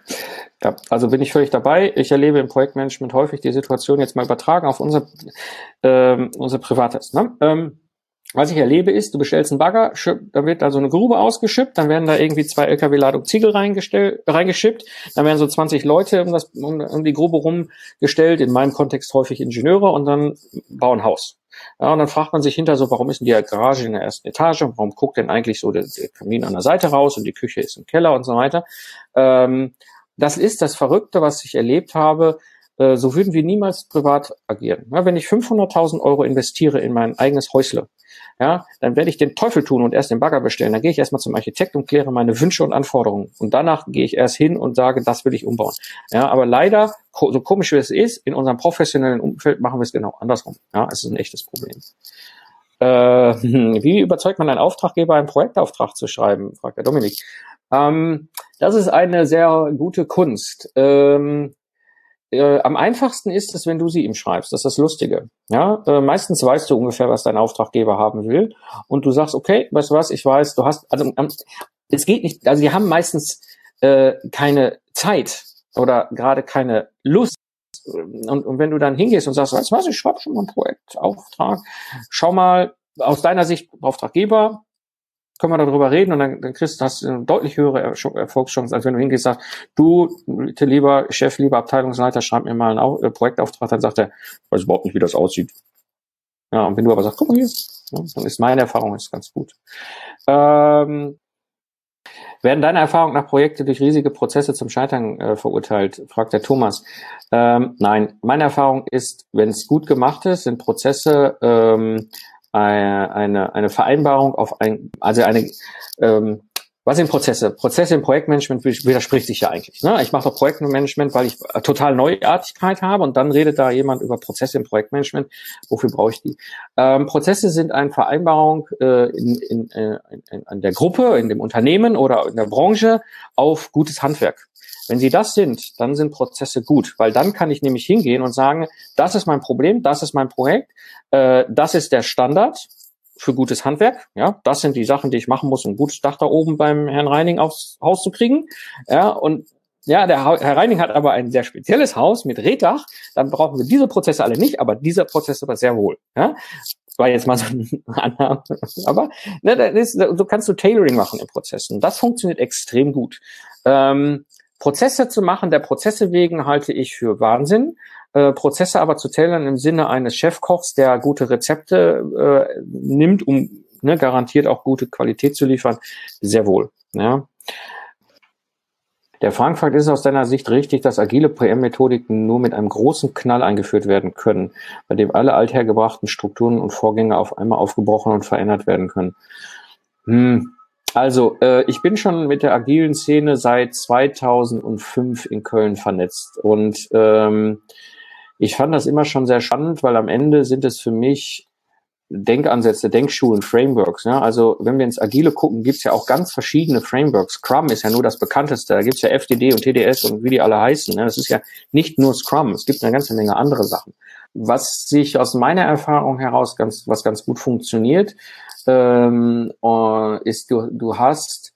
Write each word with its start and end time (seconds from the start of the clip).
ja, 0.64 0.76
also 0.90 1.10
bin 1.10 1.22
ich 1.22 1.32
völlig 1.32 1.50
dabei. 1.50 1.94
Ich 1.96 2.12
erlebe 2.12 2.40
im 2.40 2.48
Projektmanagement 2.48 3.14
häufig 3.14 3.42
die 3.42 3.54
Situation 3.54 4.00
jetzt 4.00 4.16
mal 4.16 4.26
übertragen 4.26 4.68
auf 4.68 4.80
unser, 4.80 5.08
ähm, 5.82 6.32
unser 6.38 6.60
Privates. 6.60 7.14
Ne? 7.14 7.32
Ähm, 7.42 7.80
was 8.34 8.52
ich 8.52 8.58
erlebe 8.58 8.92
ist, 8.92 9.14
du 9.14 9.20
bestellst 9.20 9.52
einen 9.52 9.60
Bagger, 9.60 9.92
da 10.32 10.46
wird 10.46 10.62
da 10.62 10.72
so 10.72 10.78
eine 10.78 10.88
Grube 10.88 11.18
ausgeschippt, 11.18 11.78
dann 11.78 11.90
werden 11.90 12.06
da 12.06 12.18
irgendwie 12.18 12.46
zwei 12.46 12.64
LKW-Ladung 12.64 13.26
Ziegel 13.26 13.52
reingeschippt, 13.52 14.86
dann 15.16 15.26
werden 15.26 15.38
so 15.38 15.48
20 15.48 15.84
Leute 15.84 16.24
um, 16.24 16.32
das, 16.32 16.46
um, 16.56 16.80
um 16.80 17.04
die 17.04 17.12
Grube 17.12 17.38
rumgestellt, 17.38 18.40
in 18.40 18.52
meinem 18.52 18.72
Kontext 18.72 19.14
häufig 19.14 19.42
Ingenieure 19.42 19.92
und 19.92 20.06
dann 20.06 20.36
bauen 20.70 21.04
Haus. 21.04 21.41
Ja, 21.80 21.94
und 21.94 22.00
dann 22.00 22.08
fragt 22.08 22.34
man 22.34 22.42
sich 22.42 22.56
hinter 22.56 22.76
so, 22.76 22.92
warum 22.92 23.10
ist 23.10 23.22
denn 23.22 23.26
die 23.26 23.32
Garage 23.32 23.86
in 23.86 23.94
der 23.94 24.02
ersten 24.02 24.28
Etage? 24.28 24.62
Warum 24.62 24.92
guckt 24.92 25.18
denn 25.18 25.30
eigentlich 25.30 25.60
so 25.60 25.72
der, 25.72 25.84
der 25.84 26.10
Kamin 26.10 26.44
an 26.44 26.54
der 26.54 26.62
Seite 26.62 26.88
raus 26.88 27.18
und 27.18 27.24
die 27.24 27.34
Küche 27.34 27.62
ist 27.62 27.78
im 27.78 27.86
Keller 27.86 28.14
und 28.14 28.24
so 28.24 28.36
weiter? 28.36 28.66
Ähm, 29.16 29.74
das 30.18 30.38
ist 30.38 30.62
das 30.62 30.76
Verrückte, 30.76 31.22
was 31.22 31.44
ich 31.46 31.56
erlebt 31.56 31.96
habe. 31.96 32.40
Äh, 32.78 32.96
so 32.96 33.16
würden 33.16 33.34
wir 33.34 33.44
niemals 33.44 33.86
privat 33.86 34.34
agieren. 34.48 34.86
Ja, 34.92 35.06
wenn 35.06 35.16
ich 35.16 35.28
500.000 35.28 36.00
Euro 36.00 36.24
investiere 36.24 36.80
in 36.80 36.94
mein 36.94 37.18
eigenes 37.18 37.54
Häusle, 37.54 37.88
ja, 38.42 38.66
dann 38.80 38.96
werde 38.96 39.12
ich 39.12 39.18
den 39.18 39.36
Teufel 39.36 39.64
tun 39.64 39.84
und 39.84 39.94
erst 39.94 40.10
den 40.10 40.20
Bagger 40.20 40.42
bestellen. 40.42 40.74
Dann 40.74 40.82
gehe 40.82 40.90
ich 40.90 40.98
erstmal 40.98 41.20
zum 41.20 41.36
Architekt 41.36 41.76
und 41.76 41.88
kläre 41.88 42.12
meine 42.12 42.42
Wünsche 42.42 42.64
und 42.64 42.74
Anforderungen. 42.74 43.32
Und 43.38 43.54
danach 43.54 43.86
gehe 43.86 44.04
ich 44.04 44.18
erst 44.18 44.36
hin 44.36 44.58
und 44.58 44.76
sage, 44.76 45.04
das 45.04 45.26
will 45.26 45.36
ich 45.36 45.46
umbauen. 45.46 45.76
Ja, 46.10 46.28
aber 46.28 46.48
leider, 46.48 46.92
so 47.14 47.40
komisch 47.42 47.72
wie 47.72 47.78
es 47.78 47.92
ist, 47.92 48.18
in 48.26 48.34
unserem 48.34 48.58
professionellen 48.58 49.20
Umfeld 49.20 49.62
machen 49.62 49.80
wir 49.80 49.84
es 49.84 49.92
genau 49.92 50.16
andersrum. 50.20 50.56
Ja, 50.74 50.88
es 50.92 51.04
ist 51.04 51.12
ein 51.12 51.18
echtes 51.18 51.44
Problem. 51.44 51.78
Äh, 52.80 52.86
wie 53.84 54.00
überzeugt 54.00 54.40
man 54.40 54.50
einen 54.50 54.58
Auftraggeber, 54.58 55.14
einen 55.14 55.28
Projektauftrag 55.28 55.96
zu 55.96 56.08
schreiben? 56.08 56.56
fragt 56.56 56.78
der 56.78 56.84
Dominik. 56.84 57.22
Ähm, 57.72 58.30
das 58.58 58.74
ist 58.74 58.88
eine 58.88 59.28
sehr 59.28 59.72
gute 59.78 60.06
Kunst. 60.06 60.72
Ähm, 60.76 61.54
äh, 62.32 62.62
am 62.62 62.78
einfachsten 62.78 63.30
ist 63.30 63.54
es, 63.56 63.66
wenn 63.68 63.78
du 63.78 63.90
sie 63.90 64.06
ihm 64.06 64.14
schreibst. 64.14 64.52
Das 64.54 64.60
ist 64.60 64.64
das 64.66 64.78
Lustige. 64.78 65.30
Ja, 65.50 65.84
äh, 65.86 66.02
meistens 66.02 66.44
weißt 66.44 66.70
du 66.70 66.78
ungefähr, 66.78 67.10
was 67.10 67.24
dein 67.24 67.38
Auftraggeber 67.38 67.98
haben 67.98 68.28
will, 68.28 68.56
und 68.88 69.06
du 69.06 69.12
sagst, 69.12 69.36
okay, 69.36 69.68
weißt 69.72 69.92
du 69.92 69.96
was? 69.96 70.12
Ich 70.12 70.26
weiß, 70.26 70.56
du 70.56 70.66
hast, 70.66 70.86
also 70.92 71.12
ähm, 71.18 71.28
es 71.90 72.06
geht 72.06 72.24
nicht. 72.24 72.48
Also 72.48 72.62
die 72.62 72.72
haben 72.72 72.88
meistens 72.88 73.42
äh, 73.82 74.14
keine 74.32 74.80
Zeit 74.94 75.44
oder 75.76 76.08
gerade 76.12 76.44
keine 76.44 76.90
Lust. 77.04 77.36
Und, 77.86 78.46
und 78.46 78.60
wenn 78.60 78.72
du 78.72 78.78
dann 78.78 78.96
hingehst 78.96 79.28
und 79.28 79.34
sagst, 79.34 79.54
weißt 79.54 79.72
du 79.72 79.76
was? 79.76 79.88
Ich 79.88 79.98
schreibe 79.98 80.20
schon 80.20 80.34
mal 80.34 80.42
einen 80.42 80.48
Projektauftrag. 80.48 81.60
Schau 82.10 82.32
mal 82.32 82.76
aus 83.00 83.22
deiner 83.22 83.46
Sicht 83.46 83.70
Auftraggeber, 83.82 84.64
können 85.42 85.54
wir 85.54 85.58
darüber 85.58 85.92
reden 85.92 86.14
und 86.14 86.20
dann, 86.20 86.40
dann 86.40 86.54
kriegst 86.54 86.80
du 86.80 86.86
hast 86.86 87.04
eine 87.04 87.26
deutlich 87.26 87.58
höhere 87.58 87.94
Erfolgschancen, 88.16 88.76
als 88.76 88.86
wenn 88.86 88.94
du 88.94 89.00
hingehst 89.00 89.24
sagst, 89.24 89.42
du, 89.76 90.08
lieber 90.60 91.08
Chef, 91.10 91.40
lieber 91.40 91.58
Abteilungsleiter, 91.58 92.22
schreib 92.22 92.46
mir 92.46 92.54
mal 92.54 92.78
einen 92.78 93.04
äh, 93.04 93.10
Projektauftrag, 93.10 93.70
dann 93.70 93.82
sagt 93.82 94.00
er, 94.00 94.12
weiß 94.52 94.64
überhaupt 94.64 94.86
nicht, 94.86 94.94
wie 94.94 95.00
das 95.00 95.16
aussieht. 95.16 95.52
Ja, 96.54 96.68
und 96.68 96.78
wenn 96.78 96.86
du 96.86 96.92
aber 96.92 97.04
sagst, 97.04 97.18
guck 97.18 97.30
mal 97.30 97.38
hier, 97.38 97.48
ja, 97.48 98.04
dann 98.16 98.26
ist 98.26 98.40
meine 98.40 98.62
Erfahrung 98.62 98.96
ist 98.96 99.12
ganz 99.12 99.34
gut. 99.34 99.52
Ähm, 100.28 101.18
werden 102.42 102.62
deine 102.62 102.80
Erfahrungen 102.80 103.14
nach 103.14 103.28
Projekte 103.28 103.66
durch 103.66 103.80
riesige 103.80 104.10
Prozesse 104.10 104.54
zum 104.54 104.70
Scheitern 104.70 105.20
äh, 105.20 105.36
verurteilt? 105.36 106.02
fragt 106.10 106.34
der 106.34 106.42
Thomas. 106.42 106.84
Ähm, 107.32 107.76
nein, 107.80 108.18
meine 108.22 108.44
Erfahrung 108.44 108.86
ist, 108.90 109.28
wenn 109.32 109.50
es 109.50 109.68
gut 109.68 109.86
gemacht 109.86 110.26
ist, 110.26 110.44
sind 110.44 110.58
Prozesse 110.58 111.38
ähm, 111.42 112.10
eine, 112.60 113.56
eine 113.56 113.70
Vereinbarung 113.70 114.36
auf 114.36 114.60
ein, 114.60 114.92
also 115.00 115.24
eine, 115.24 115.50
ähm, 116.02 116.42
was 116.84 116.98
sind 116.98 117.10
Prozesse? 117.10 117.52
Prozesse 117.52 117.94
im 117.94 118.02
Projektmanagement 118.02 118.66
widerspricht 118.66 119.28
sich 119.28 119.42
ja 119.42 119.50
eigentlich. 119.50 119.84
Ne? 119.84 120.02
Ich 120.02 120.12
mache 120.12 120.30
doch 120.30 120.36
Projektmanagement, 120.36 121.14
weil 121.14 121.28
ich 121.28 121.38
total 121.64 121.96
Neuartigkeit 121.96 122.82
habe 122.82 123.04
und 123.04 123.16
dann 123.18 123.32
redet 123.32 123.60
da 123.60 123.70
jemand 123.70 124.02
über 124.02 124.18
Prozesse 124.18 124.58
im 124.58 124.64
Projektmanagement. 124.64 125.32
Wofür 125.70 125.92
brauche 125.92 126.12
ich 126.12 126.22
die? 126.24 126.38
Ähm, 126.78 127.06
Prozesse 127.06 127.52
sind 127.52 127.72
eine 127.72 127.92
Vereinbarung 127.92 128.68
äh, 128.80 129.10
in, 129.12 129.36
in, 129.48 129.70
äh, 129.72 130.00
in, 130.32 130.44
in 130.52 130.62
der 130.62 130.72
Gruppe, 130.72 131.20
in 131.20 131.30
dem 131.30 131.40
Unternehmen 131.40 131.96
oder 131.96 132.26
in 132.28 132.36
der 132.36 132.48
Branche 132.48 133.02
auf 133.36 133.72
gutes 133.72 134.02
Handwerk. 134.02 134.48
Wenn 134.88 135.00
sie 135.00 135.10
das 135.10 135.34
sind, 135.34 135.80
dann 135.80 135.96
sind 135.96 136.12
Prozesse 136.12 136.62
gut, 136.62 136.96
weil 136.98 137.12
dann 137.12 137.34
kann 137.34 137.52
ich 137.52 137.62
nämlich 137.62 137.86
hingehen 137.86 138.22
und 138.22 138.34
sagen, 138.34 138.68
das 138.96 139.16
ist 139.16 139.26
mein 139.26 139.42
Problem, 139.42 139.82
das 139.82 140.04
ist 140.04 140.14
mein 140.14 140.30
Projekt, 140.30 140.72
äh, 141.12 141.46
das 141.50 141.76
ist 141.76 141.92
der 141.92 142.04
Standard 142.04 142.58
für 143.18 143.34
gutes 143.34 143.66
Handwerk. 143.66 144.08
Ja, 144.16 144.40
das 144.44 144.62
sind 144.62 144.76
die 144.76 144.84
Sachen, 144.84 145.12
die 145.12 145.18
ich 145.18 145.28
machen 145.28 145.50
muss, 145.50 145.66
um 145.66 145.74
ein 145.74 145.78
gutes 145.78 146.02
Dach 146.02 146.18
da 146.18 146.26
oben 146.26 146.58
beim 146.58 146.88
Herrn 146.88 147.08
Reining 147.08 147.40
aufs 147.40 147.78
Haus 147.82 148.04
zu 148.04 148.12
kriegen. 148.12 148.48
Ja, 148.88 149.10
und 149.10 149.48
ja, 149.86 150.06
der 150.06 150.24
Herr 150.26 150.58
Reining 150.58 150.80
hat 150.80 150.92
aber 150.92 151.12
ein 151.12 151.32
sehr 151.32 151.44
spezielles 151.44 151.96
Haus 151.96 152.26
mit 152.26 152.38
Reddach. 152.38 152.86
Dann 153.16 153.32
brauchen 153.32 153.58
wir 153.58 153.66
diese 153.66 153.88
Prozesse 153.88 154.24
alle 154.24 154.38
nicht, 154.38 154.60
aber 154.60 154.76
dieser 154.76 155.06
Prozess 155.06 155.42
aber 155.42 155.56
sehr 155.56 155.76
wohl. 155.76 155.98
Ja, 156.16 156.36
war 156.98 157.10
jetzt 157.10 157.28
mal 157.28 157.38
so 157.38 157.46
ein 157.46 157.84
Annahme. 157.88 158.44
Aber 158.86 159.10
ne, 159.42 159.54
ist, 159.54 159.94
so 159.94 160.26
kannst 160.26 160.48
du 160.48 160.54
Tailoring 160.54 160.96
machen 160.96 161.20
im 161.20 161.28
Prozess. 161.28 161.70
Und 161.70 161.82
Das 161.84 161.98
funktioniert 161.98 162.40
extrem 162.40 162.94
gut. 162.94 163.20
Ähm, 163.66 164.26
Prozesse 164.62 165.10
zu 165.10 165.24
machen, 165.24 165.50
der 165.50 165.58
Prozesse 165.58 166.12
wegen 166.12 166.46
halte 166.46 166.72
ich 166.72 166.96
für 166.96 167.20
Wahnsinn. 167.20 167.78
Äh, 168.14 168.32
Prozesse 168.32 168.80
aber 168.80 168.96
zu 168.96 169.10
tailoren 169.10 169.48
im 169.48 169.58
Sinne 169.58 169.90
eines 169.90 170.16
Chefkochs, 170.16 170.76
der 170.76 171.00
gute 171.00 171.32
Rezepte 171.32 172.48
äh, 172.56 172.62
nimmt, 172.64 173.28
um 173.28 173.66
ne, 173.82 173.98
garantiert 173.98 174.46
auch 174.46 174.64
gute 174.64 174.86
Qualität 174.86 175.36
zu 175.36 175.48
liefern, 175.48 175.80
sehr 176.22 176.46
wohl. 176.46 176.70
Ja. 176.94 177.28
Der 179.24 179.32
Frankfurt 179.32 179.74
ist 179.74 179.88
aus 179.88 180.04
deiner 180.04 180.26
Sicht 180.26 180.48
richtig, 180.52 180.82
dass 180.82 181.00
agile 181.00 181.30
PM-Methodiken 181.30 182.28
nur 182.28 182.40
mit 182.40 182.54
einem 182.54 182.70
großen 182.70 183.16
Knall 183.16 183.42
eingeführt 183.42 183.88
werden 183.88 184.14
können, 184.14 184.52
bei 184.88 184.94
dem 184.94 185.16
alle 185.16 185.34
althergebrachten 185.34 186.08
Strukturen 186.08 186.60
und 186.60 186.72
Vorgänge 186.72 187.18
auf 187.18 187.36
einmal 187.36 187.58
aufgebrochen 187.58 188.14
und 188.14 188.28
verändert 188.28 188.68
werden 188.68 188.90
können. 188.90 189.16
Hm, 190.06 190.54
Also, 190.94 191.38
äh, 191.42 191.64
ich 191.70 191.82
bin 191.82 191.98
schon 191.98 192.28
mit 192.28 192.44
der 192.44 192.54
agilen 192.54 192.94
Szene 192.94 193.38
seit 193.38 193.76
2005 193.76 195.26
in 195.26 195.44
Köln 195.44 195.76
vernetzt 195.76 196.38
und 196.44 196.88
ähm, 196.94 197.62
ich 198.40 198.56
fand 198.56 198.74
das 198.74 198.88
immer 198.88 199.06
schon 199.06 199.28
sehr 199.28 199.40
spannend, 199.40 199.84
weil 199.84 199.96
am 199.96 200.08
Ende 200.08 200.46
sind 200.46 200.66
es 200.66 200.82
für 200.82 200.92
mich 200.92 201.48
Denkansätze, 202.14 202.90
Denkschulen, 202.90 203.42
Frameworks. 203.42 204.04
Ja? 204.04 204.20
Also 204.20 204.58
wenn 204.60 204.78
wir 204.78 204.86
ins 204.86 205.00
Agile 205.00 205.32
gucken, 205.32 205.64
gibt's 205.64 205.84
ja 205.84 205.94
auch 205.94 206.06
ganz 206.06 206.34
verschiedene 206.34 206.82
Frameworks. 206.82 207.36
Scrum 207.36 207.68
ist 207.68 207.84
ja 207.84 207.90
nur 207.90 208.04
das 208.04 208.20
bekannteste. 208.20 208.74
Da 208.74 208.82
gibt's 208.82 209.02
ja 209.02 209.10
FDD 209.10 209.54
und 209.54 209.62
TDS 209.62 210.04
und 210.06 210.24
wie 210.24 210.32
die 210.32 210.42
alle 210.42 210.60
heißen. 210.60 210.96
Ne? 210.96 211.06
Das 211.06 211.18
ist 211.18 211.30
ja 211.30 211.40
nicht 211.72 212.00
nur 212.00 212.14
Scrum. 212.14 212.52
Es 212.52 212.66
gibt 212.66 212.84
eine 212.84 212.92
ganze 212.92 213.14
Menge 213.14 213.36
andere 213.36 213.64
Sachen. 213.64 213.94
Was 214.34 214.88
sich 214.88 215.18
aus 215.18 215.34
meiner 215.36 215.64
Erfahrung 215.64 216.20
heraus 216.20 216.56
ganz, 216.56 216.88
was 216.88 217.04
ganz 217.04 217.26
gut 217.26 217.40
funktioniert, 217.40 218.16
ähm, 218.68 219.52
äh, 219.64 220.30
ist, 220.30 220.52
du, 220.52 220.68
du 220.72 220.98
hast 220.98 221.54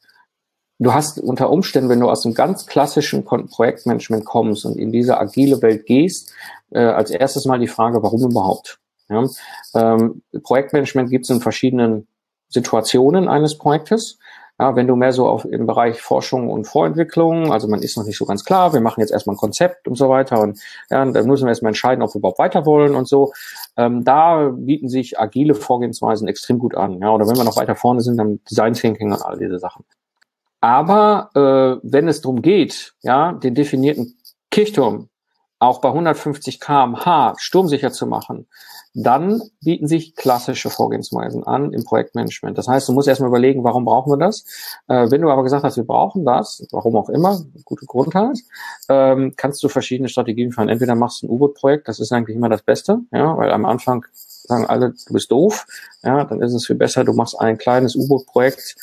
du 0.79 0.93
hast 0.93 1.19
unter 1.19 1.49
Umständen, 1.49 1.89
wenn 1.89 1.99
du 1.99 2.09
aus 2.09 2.21
dem 2.21 2.33
ganz 2.33 2.65
klassischen 2.65 3.23
Projektmanagement 3.23 4.25
kommst 4.25 4.65
und 4.65 4.77
in 4.77 4.91
diese 4.91 5.17
agile 5.17 5.61
Welt 5.61 5.85
gehst, 5.85 6.33
äh, 6.71 6.79
als 6.79 7.11
erstes 7.11 7.45
mal 7.45 7.59
die 7.59 7.67
Frage, 7.67 8.03
warum 8.03 8.23
überhaupt? 8.23 8.79
Ja? 9.09 9.25
Ähm, 9.73 10.21
Projektmanagement 10.43 11.09
gibt 11.09 11.25
es 11.25 11.29
in 11.29 11.41
verschiedenen 11.41 12.07
Situationen 12.49 13.27
eines 13.27 13.57
Projektes. 13.57 14.17
Ja, 14.57 14.73
wenn 14.77 14.87
du 14.87 14.95
mehr 14.95 15.11
so 15.11 15.27
auf 15.27 15.43
im 15.43 15.67
Bereich 15.67 16.01
Forschung 16.01 16.49
und 16.49 16.65
Vorentwicklung, 16.65 17.51
also 17.51 17.67
man 17.67 17.81
ist 17.81 17.97
noch 17.97 18.05
nicht 18.05 18.17
so 18.17 18.25
ganz 18.25 18.45
klar, 18.45 18.73
wir 18.73 18.79
machen 18.79 19.01
jetzt 19.01 19.11
erstmal 19.11 19.35
ein 19.35 19.37
Konzept 19.37 19.85
und 19.85 19.95
so 19.95 20.07
weiter 20.07 20.39
und 20.39 20.59
ja, 20.89 21.03
dann 21.03 21.27
müssen 21.27 21.45
wir 21.45 21.49
erstmal 21.49 21.71
entscheiden, 21.71 22.01
ob 22.01 22.13
wir 22.13 22.19
überhaupt 22.19 22.39
weiter 22.39 22.65
wollen 22.65 22.95
und 22.95 23.05
so. 23.05 23.33
Ähm, 23.75 24.05
da 24.05 24.53
bieten 24.55 24.87
sich 24.87 25.19
agile 25.19 25.55
Vorgehensweisen 25.55 26.29
extrem 26.29 26.57
gut 26.57 26.75
an. 26.75 26.99
Ja, 27.01 27.11
oder 27.11 27.27
wenn 27.27 27.35
wir 27.35 27.43
noch 27.43 27.57
weiter 27.57 27.75
vorne 27.75 27.99
sind, 27.99 28.15
dann 28.15 28.39
Design 28.49 28.73
Thinking 28.73 29.11
und 29.11 29.21
all 29.21 29.37
diese 29.37 29.59
Sachen. 29.59 29.83
Aber 30.61 31.29
äh, 31.35 31.79
wenn 31.83 32.07
es 32.07 32.21
darum 32.21 32.41
geht, 32.41 32.95
ja, 33.01 33.33
den 33.33 33.55
definierten 33.55 34.17
Kirchturm 34.51 35.09
auch 35.59 35.79
bei 35.79 35.89
150 35.89 36.59
kmh 36.59 37.35
sturmsicher 37.37 37.91
zu 37.91 38.07
machen, 38.07 38.47
dann 38.93 39.41
bieten 39.61 39.87
sich 39.87 40.15
klassische 40.15 40.69
Vorgehensweisen 40.69 41.43
an 41.43 41.73
im 41.73 41.83
Projektmanagement. 41.83 42.57
Das 42.57 42.67
heißt, 42.67 42.87
du 42.87 42.93
musst 42.93 43.07
erstmal 43.07 43.29
überlegen, 43.29 43.63
warum 43.63 43.83
brauchen 43.83 44.11
wir 44.11 44.17
das? 44.17 44.45
Äh, 44.87 45.11
wenn 45.11 45.21
du 45.21 45.29
aber 45.29 45.43
gesagt 45.43 45.63
hast, 45.63 45.75
wir 45.75 45.83
brauchen 45.83 46.23
das, 46.23 46.65
warum 46.71 46.95
auch 46.95 47.09
immer, 47.09 47.41
gute 47.65 47.85
Grund 47.85 48.15
hast, 48.15 48.45
ähm, 48.87 49.33
kannst 49.35 49.61
du 49.63 49.67
verschiedene 49.67 50.07
Strategien 50.07 50.53
fahren. 50.53 50.69
Entweder 50.69 50.95
machst 50.95 51.21
du 51.21 51.27
ein 51.27 51.29
U-Boot-Projekt, 51.29 51.87
das 51.89 51.99
ist 51.99 52.13
eigentlich 52.13 52.37
immer 52.37 52.49
das 52.49 52.61
Beste, 52.61 52.99
ja, 53.11 53.37
weil 53.37 53.51
am 53.51 53.65
Anfang 53.65 54.05
sagen 54.47 54.65
alle, 54.65 54.93
du 55.07 55.13
bist 55.13 55.31
doof, 55.31 55.65
ja, 56.03 56.23
dann 56.23 56.41
ist 56.41 56.53
es 56.53 56.65
viel 56.65 56.75
besser, 56.75 57.03
du 57.03 57.13
machst 57.13 57.39
ein 57.39 57.57
kleines 57.57 57.95
U-Boot-Projekt, 57.95 58.75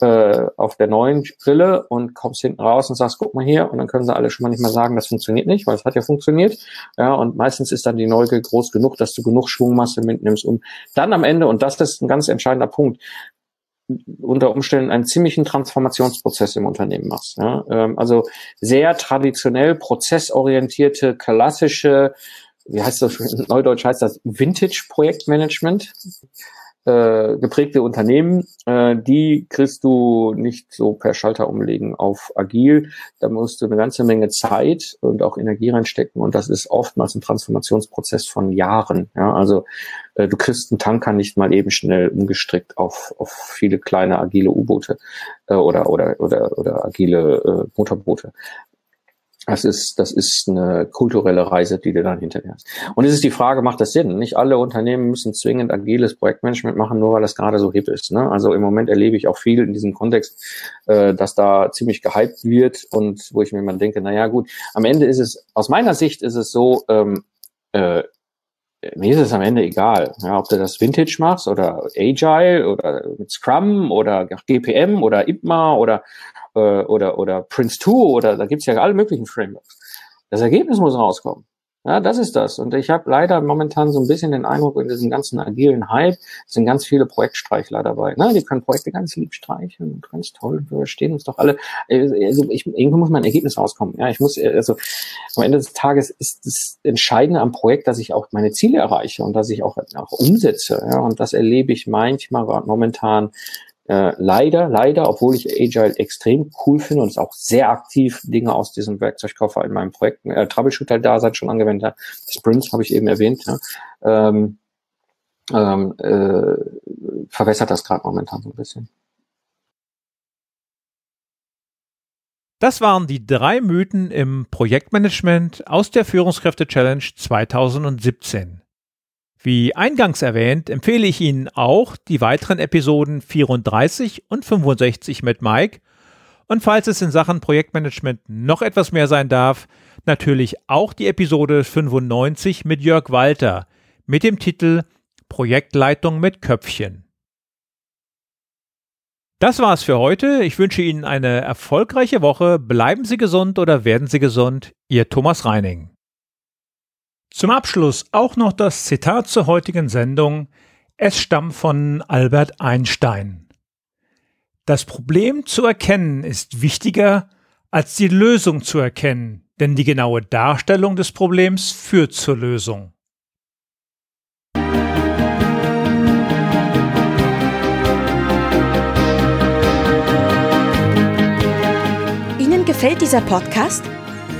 äh, 0.00 0.46
auf 0.56 0.76
der 0.76 0.86
neuen 0.86 1.24
Brille 1.42 1.86
und 1.88 2.14
kommst 2.14 2.40
hinten 2.40 2.62
raus 2.62 2.88
und 2.88 2.96
sagst, 2.96 3.18
guck 3.18 3.34
mal 3.34 3.44
hier, 3.44 3.70
und 3.70 3.78
dann 3.78 3.86
können 3.86 4.04
sie 4.04 4.14
alle 4.14 4.30
schon 4.30 4.44
mal 4.44 4.48
nicht 4.48 4.62
mehr 4.62 4.70
sagen, 4.70 4.96
das 4.96 5.08
funktioniert 5.08 5.46
nicht, 5.46 5.66
weil 5.66 5.74
es 5.74 5.84
hat 5.84 5.94
ja 5.94 6.02
funktioniert. 6.02 6.56
Ja, 6.96 7.12
und 7.14 7.36
meistens 7.36 7.70
ist 7.70 7.84
dann 7.86 7.96
die 7.96 8.06
Neugier 8.06 8.40
groß 8.40 8.72
genug, 8.72 8.96
dass 8.96 9.12
du 9.12 9.22
genug 9.22 9.50
Schwungmasse 9.50 10.00
mitnimmst, 10.00 10.44
um 10.44 10.62
dann 10.94 11.12
am 11.12 11.24
Ende, 11.24 11.46
und 11.46 11.62
das 11.62 11.80
ist 11.80 12.00
ein 12.02 12.08
ganz 12.08 12.28
entscheidender 12.28 12.66
Punkt, 12.66 13.02
unter 14.20 14.52
Umständen 14.52 14.90
einen 14.90 15.04
ziemlichen 15.04 15.44
Transformationsprozess 15.44 16.56
im 16.56 16.66
Unternehmen 16.66 17.08
machst. 17.08 17.36
Ja? 17.38 17.64
Ähm, 17.70 17.98
also 17.98 18.24
sehr 18.60 18.96
traditionell 18.96 19.74
prozessorientierte, 19.74 21.16
klassische, 21.16 22.14
wie 22.66 22.82
heißt 22.82 23.02
das, 23.02 23.18
Neudeutsch 23.48 23.84
heißt 23.84 24.02
das 24.02 24.20
Vintage-Projektmanagement 24.24 25.92
äh, 26.86 27.36
geprägte 27.36 27.82
Unternehmen, 27.82 28.46
äh, 28.64 28.96
die 28.96 29.46
kriegst 29.50 29.84
du 29.84 30.32
nicht 30.34 30.72
so 30.72 30.94
per 30.94 31.12
Schalter 31.12 31.48
umlegen 31.48 31.94
auf 31.94 32.32
agil. 32.36 32.90
Da 33.18 33.28
musst 33.28 33.60
du 33.60 33.66
eine 33.66 33.76
ganze 33.76 34.02
Menge 34.02 34.28
Zeit 34.28 34.96
und 35.00 35.22
auch 35.22 35.36
Energie 35.36 35.70
reinstecken 35.70 36.22
und 36.22 36.34
das 36.34 36.48
ist 36.48 36.70
oftmals 36.70 37.14
ein 37.14 37.20
Transformationsprozess 37.20 38.26
von 38.26 38.50
Jahren. 38.52 39.10
Ja, 39.14 39.34
also 39.34 39.64
äh, 40.14 40.26
du 40.26 40.36
kriegst 40.38 40.72
einen 40.72 40.78
Tanker 40.78 41.12
nicht 41.12 41.36
mal 41.36 41.52
eben 41.52 41.70
schnell 41.70 42.08
umgestrickt 42.08 42.78
auf, 42.78 43.14
auf 43.18 43.30
viele 43.30 43.78
kleine 43.78 44.18
agile 44.18 44.50
U-Boote 44.50 44.96
äh, 45.48 45.54
oder 45.54 45.90
oder 45.90 46.18
oder 46.18 46.56
oder 46.56 46.84
agile 46.86 47.42
äh, 47.44 47.70
Motorboote. 47.76 48.32
Das 49.50 49.64
ist, 49.64 49.98
das 49.98 50.12
ist 50.12 50.48
eine 50.48 50.86
kulturelle 50.86 51.50
Reise, 51.50 51.78
die 51.78 51.92
du 51.92 52.02
dann 52.02 52.20
hinterher 52.20 52.54
hast. 52.54 52.66
Und 52.94 53.04
es 53.04 53.12
ist 53.12 53.24
die 53.24 53.30
Frage, 53.30 53.62
macht 53.62 53.80
das 53.80 53.92
Sinn? 53.92 54.18
Nicht 54.18 54.36
alle 54.36 54.58
Unternehmen 54.58 55.10
müssen 55.10 55.34
zwingend 55.34 55.72
agiles 55.72 56.16
Projektmanagement 56.16 56.76
machen, 56.76 56.98
nur 56.98 57.12
weil 57.12 57.22
das 57.22 57.34
gerade 57.34 57.58
so 57.58 57.72
hip 57.72 57.88
ist. 57.88 58.12
Ne? 58.12 58.30
Also 58.30 58.54
im 58.54 58.62
Moment 58.62 58.88
erlebe 58.88 59.16
ich 59.16 59.26
auch 59.26 59.38
viel 59.38 59.60
in 59.60 59.72
diesem 59.72 59.94
Kontext, 59.94 60.42
äh, 60.86 61.14
dass 61.14 61.34
da 61.34 61.70
ziemlich 61.72 62.02
gehypt 62.02 62.44
wird 62.44 62.84
und 62.90 63.28
wo 63.32 63.42
ich 63.42 63.52
mir 63.52 63.58
immer 63.58 63.74
denke, 63.74 64.00
na 64.00 64.12
ja, 64.12 64.26
gut, 64.26 64.48
am 64.74 64.84
Ende 64.84 65.06
ist 65.06 65.18
es, 65.18 65.46
aus 65.54 65.68
meiner 65.68 65.94
Sicht 65.94 66.22
ist 66.22 66.36
es 66.36 66.50
so, 66.50 66.84
ähm, 66.88 67.24
äh, 67.72 68.02
mir 68.96 69.12
ist 69.12 69.20
es 69.20 69.32
am 69.32 69.42
Ende 69.42 69.62
egal, 69.62 70.14
ja, 70.22 70.38
ob 70.38 70.48
du 70.48 70.56
das 70.56 70.80
Vintage 70.80 71.16
machst 71.18 71.48
oder 71.48 71.86
Agile 71.96 72.68
oder 72.68 73.02
mit 73.18 73.30
Scrum 73.30 73.90
oder 73.92 74.26
GPM 74.46 75.02
oder 75.02 75.28
IPMA 75.28 75.74
oder 75.76 76.02
äh, 76.54 76.82
oder, 76.84 77.18
oder 77.18 77.42
Prince 77.42 77.78
2 77.78 77.90
oder 77.90 78.36
da 78.36 78.46
gibt's 78.46 78.66
ja 78.66 78.74
alle 78.74 78.94
möglichen 78.94 79.26
Frameworks. 79.26 79.78
Das 80.30 80.40
Ergebnis 80.40 80.78
muss 80.78 80.94
rauskommen. 80.94 81.44
Ja, 81.82 81.98
das 81.98 82.18
ist 82.18 82.36
das. 82.36 82.58
Und 82.58 82.74
ich 82.74 82.90
habe 82.90 83.10
leider 83.10 83.40
momentan 83.40 83.90
so 83.90 84.00
ein 84.00 84.06
bisschen 84.06 84.32
den 84.32 84.44
Eindruck, 84.44 84.78
in 84.78 84.88
diesem 84.88 85.08
ganzen 85.08 85.40
agilen 85.40 85.90
Hype 85.90 86.18
sind 86.46 86.66
ganz 86.66 86.84
viele 86.84 87.06
Projektstreichler 87.06 87.82
dabei. 87.82 88.12
Na, 88.18 88.34
die 88.34 88.44
können 88.44 88.62
Projekte 88.62 88.92
ganz 88.92 89.16
lieb 89.16 89.32
streicheln 89.32 89.94
und 89.94 90.10
ganz 90.10 90.34
toll, 90.34 90.62
wir 90.68 90.78
verstehen 90.78 91.14
uns 91.14 91.24
doch 91.24 91.38
alle. 91.38 91.56
Also 91.88 92.44
ich, 92.50 92.66
irgendwo 92.66 92.98
muss 92.98 93.08
mein 93.08 93.24
Ergebnis 93.24 93.56
rauskommen. 93.56 93.94
Ja, 93.96 94.10
ich 94.10 94.20
muss, 94.20 94.38
also 94.38 94.76
am 95.36 95.42
Ende 95.42 95.56
des 95.56 95.72
Tages 95.72 96.10
ist 96.10 96.44
das 96.44 96.78
Entscheidende 96.82 97.40
am 97.40 97.50
Projekt, 97.50 97.88
dass 97.88 97.98
ich 97.98 98.12
auch 98.12 98.26
meine 98.32 98.50
Ziele 98.50 98.78
erreiche 98.78 99.24
und 99.24 99.32
dass 99.32 99.48
ich 99.48 99.62
auch, 99.62 99.78
auch 99.94 100.12
umsetze. 100.12 100.86
Ja, 100.86 101.00
und 101.00 101.18
das 101.18 101.32
erlebe 101.32 101.72
ich 101.72 101.86
manchmal 101.86 102.44
momentan 102.66 103.30
äh, 103.90 104.14
leider, 104.18 104.68
leider, 104.68 105.08
obwohl 105.08 105.34
ich 105.34 105.50
Agile 105.50 105.96
extrem 105.98 106.52
cool 106.64 106.78
finde 106.78 107.02
und 107.02 107.08
es 107.08 107.18
auch 107.18 107.32
sehr 107.32 107.70
aktiv 107.70 108.20
Dinge 108.22 108.54
aus 108.54 108.70
diesem 108.70 109.00
Werkzeugkoffer 109.00 109.64
in 109.64 109.72
meinem 109.72 109.90
Projekt, 109.90 110.24
äh, 110.26 110.46
Troubleshooter-Dasein 110.46 111.34
schon 111.34 111.50
angewendet 111.50 111.84
habe. 111.84 111.96
Sprints 112.30 112.72
habe 112.72 112.84
ich 112.84 112.94
eben 112.94 113.08
erwähnt. 113.08 113.44
Ja. 113.46 114.28
Ähm, 114.28 114.58
ähm, 115.52 115.94
äh, 115.98 116.56
verwässert 117.30 117.72
das 117.72 117.82
gerade 117.82 118.02
momentan 118.04 118.42
so 118.42 118.50
ein 118.50 118.54
bisschen. 118.54 118.88
Das 122.60 122.80
waren 122.80 123.08
die 123.08 123.26
drei 123.26 123.60
Mythen 123.60 124.12
im 124.12 124.46
Projektmanagement 124.52 125.66
aus 125.66 125.90
der 125.90 126.04
Führungskräfte 126.04 126.68
Challenge 126.68 127.02
2017. 127.16 128.59
Wie 129.42 129.74
eingangs 129.74 130.20
erwähnt, 130.20 130.68
empfehle 130.68 131.06
ich 131.06 131.20
Ihnen 131.20 131.48
auch 131.48 131.96
die 131.96 132.20
weiteren 132.20 132.58
Episoden 132.58 133.22
34 133.22 134.24
und 134.28 134.44
65 134.44 135.22
mit 135.22 135.40
Mike. 135.40 135.80
Und 136.46 136.62
falls 136.62 136.88
es 136.88 137.00
in 137.00 137.10
Sachen 137.10 137.40
Projektmanagement 137.40 138.20
noch 138.28 138.60
etwas 138.60 138.92
mehr 138.92 139.08
sein 139.08 139.30
darf, 139.30 139.66
natürlich 140.04 140.56
auch 140.66 140.92
die 140.92 141.06
Episode 141.06 141.64
95 141.64 142.66
mit 142.66 142.82
Jörg 142.82 143.08
Walter 143.08 143.66
mit 144.06 144.24
dem 144.24 144.38
Titel 144.38 144.82
Projektleitung 145.28 146.20
mit 146.20 146.42
Köpfchen. 146.42 147.04
Das 149.38 149.58
war's 149.58 149.84
für 149.84 149.98
heute. 149.98 150.42
Ich 150.42 150.58
wünsche 150.58 150.82
Ihnen 150.82 151.04
eine 151.04 151.40
erfolgreiche 151.40 152.20
Woche. 152.20 152.58
Bleiben 152.58 153.06
Sie 153.06 153.16
gesund 153.16 153.58
oder 153.58 153.86
werden 153.86 154.06
Sie 154.06 154.18
gesund. 154.18 154.72
Ihr 154.88 155.08
Thomas 155.08 155.46
Reining. 155.46 155.88
Zum 157.30 157.50
Abschluss 157.50 158.06
auch 158.10 158.36
noch 158.36 158.52
das 158.52 158.84
Zitat 158.84 159.28
zur 159.28 159.46
heutigen 159.46 159.88
Sendung. 159.88 160.48
Es 160.96 161.18
stammt 161.18 161.54
von 161.54 162.02
Albert 162.02 162.60
Einstein. 162.60 163.48
Das 164.66 164.84
Problem 164.84 165.46
zu 165.46 165.64
erkennen 165.64 166.24
ist 166.24 166.60
wichtiger, 166.60 167.30
als 167.70 167.94
die 167.94 168.08
Lösung 168.08 168.62
zu 168.62 168.78
erkennen, 168.78 169.48
denn 169.60 169.76
die 169.76 169.84
genaue 169.84 170.22
Darstellung 170.22 170.96
des 170.96 171.12
Problems 171.12 171.70
führt 171.70 172.12
zur 172.12 172.36
Lösung. 172.36 172.92
Ihnen 182.38 182.64
gefällt 182.66 183.00
dieser 183.00 183.20
Podcast? 183.20 183.84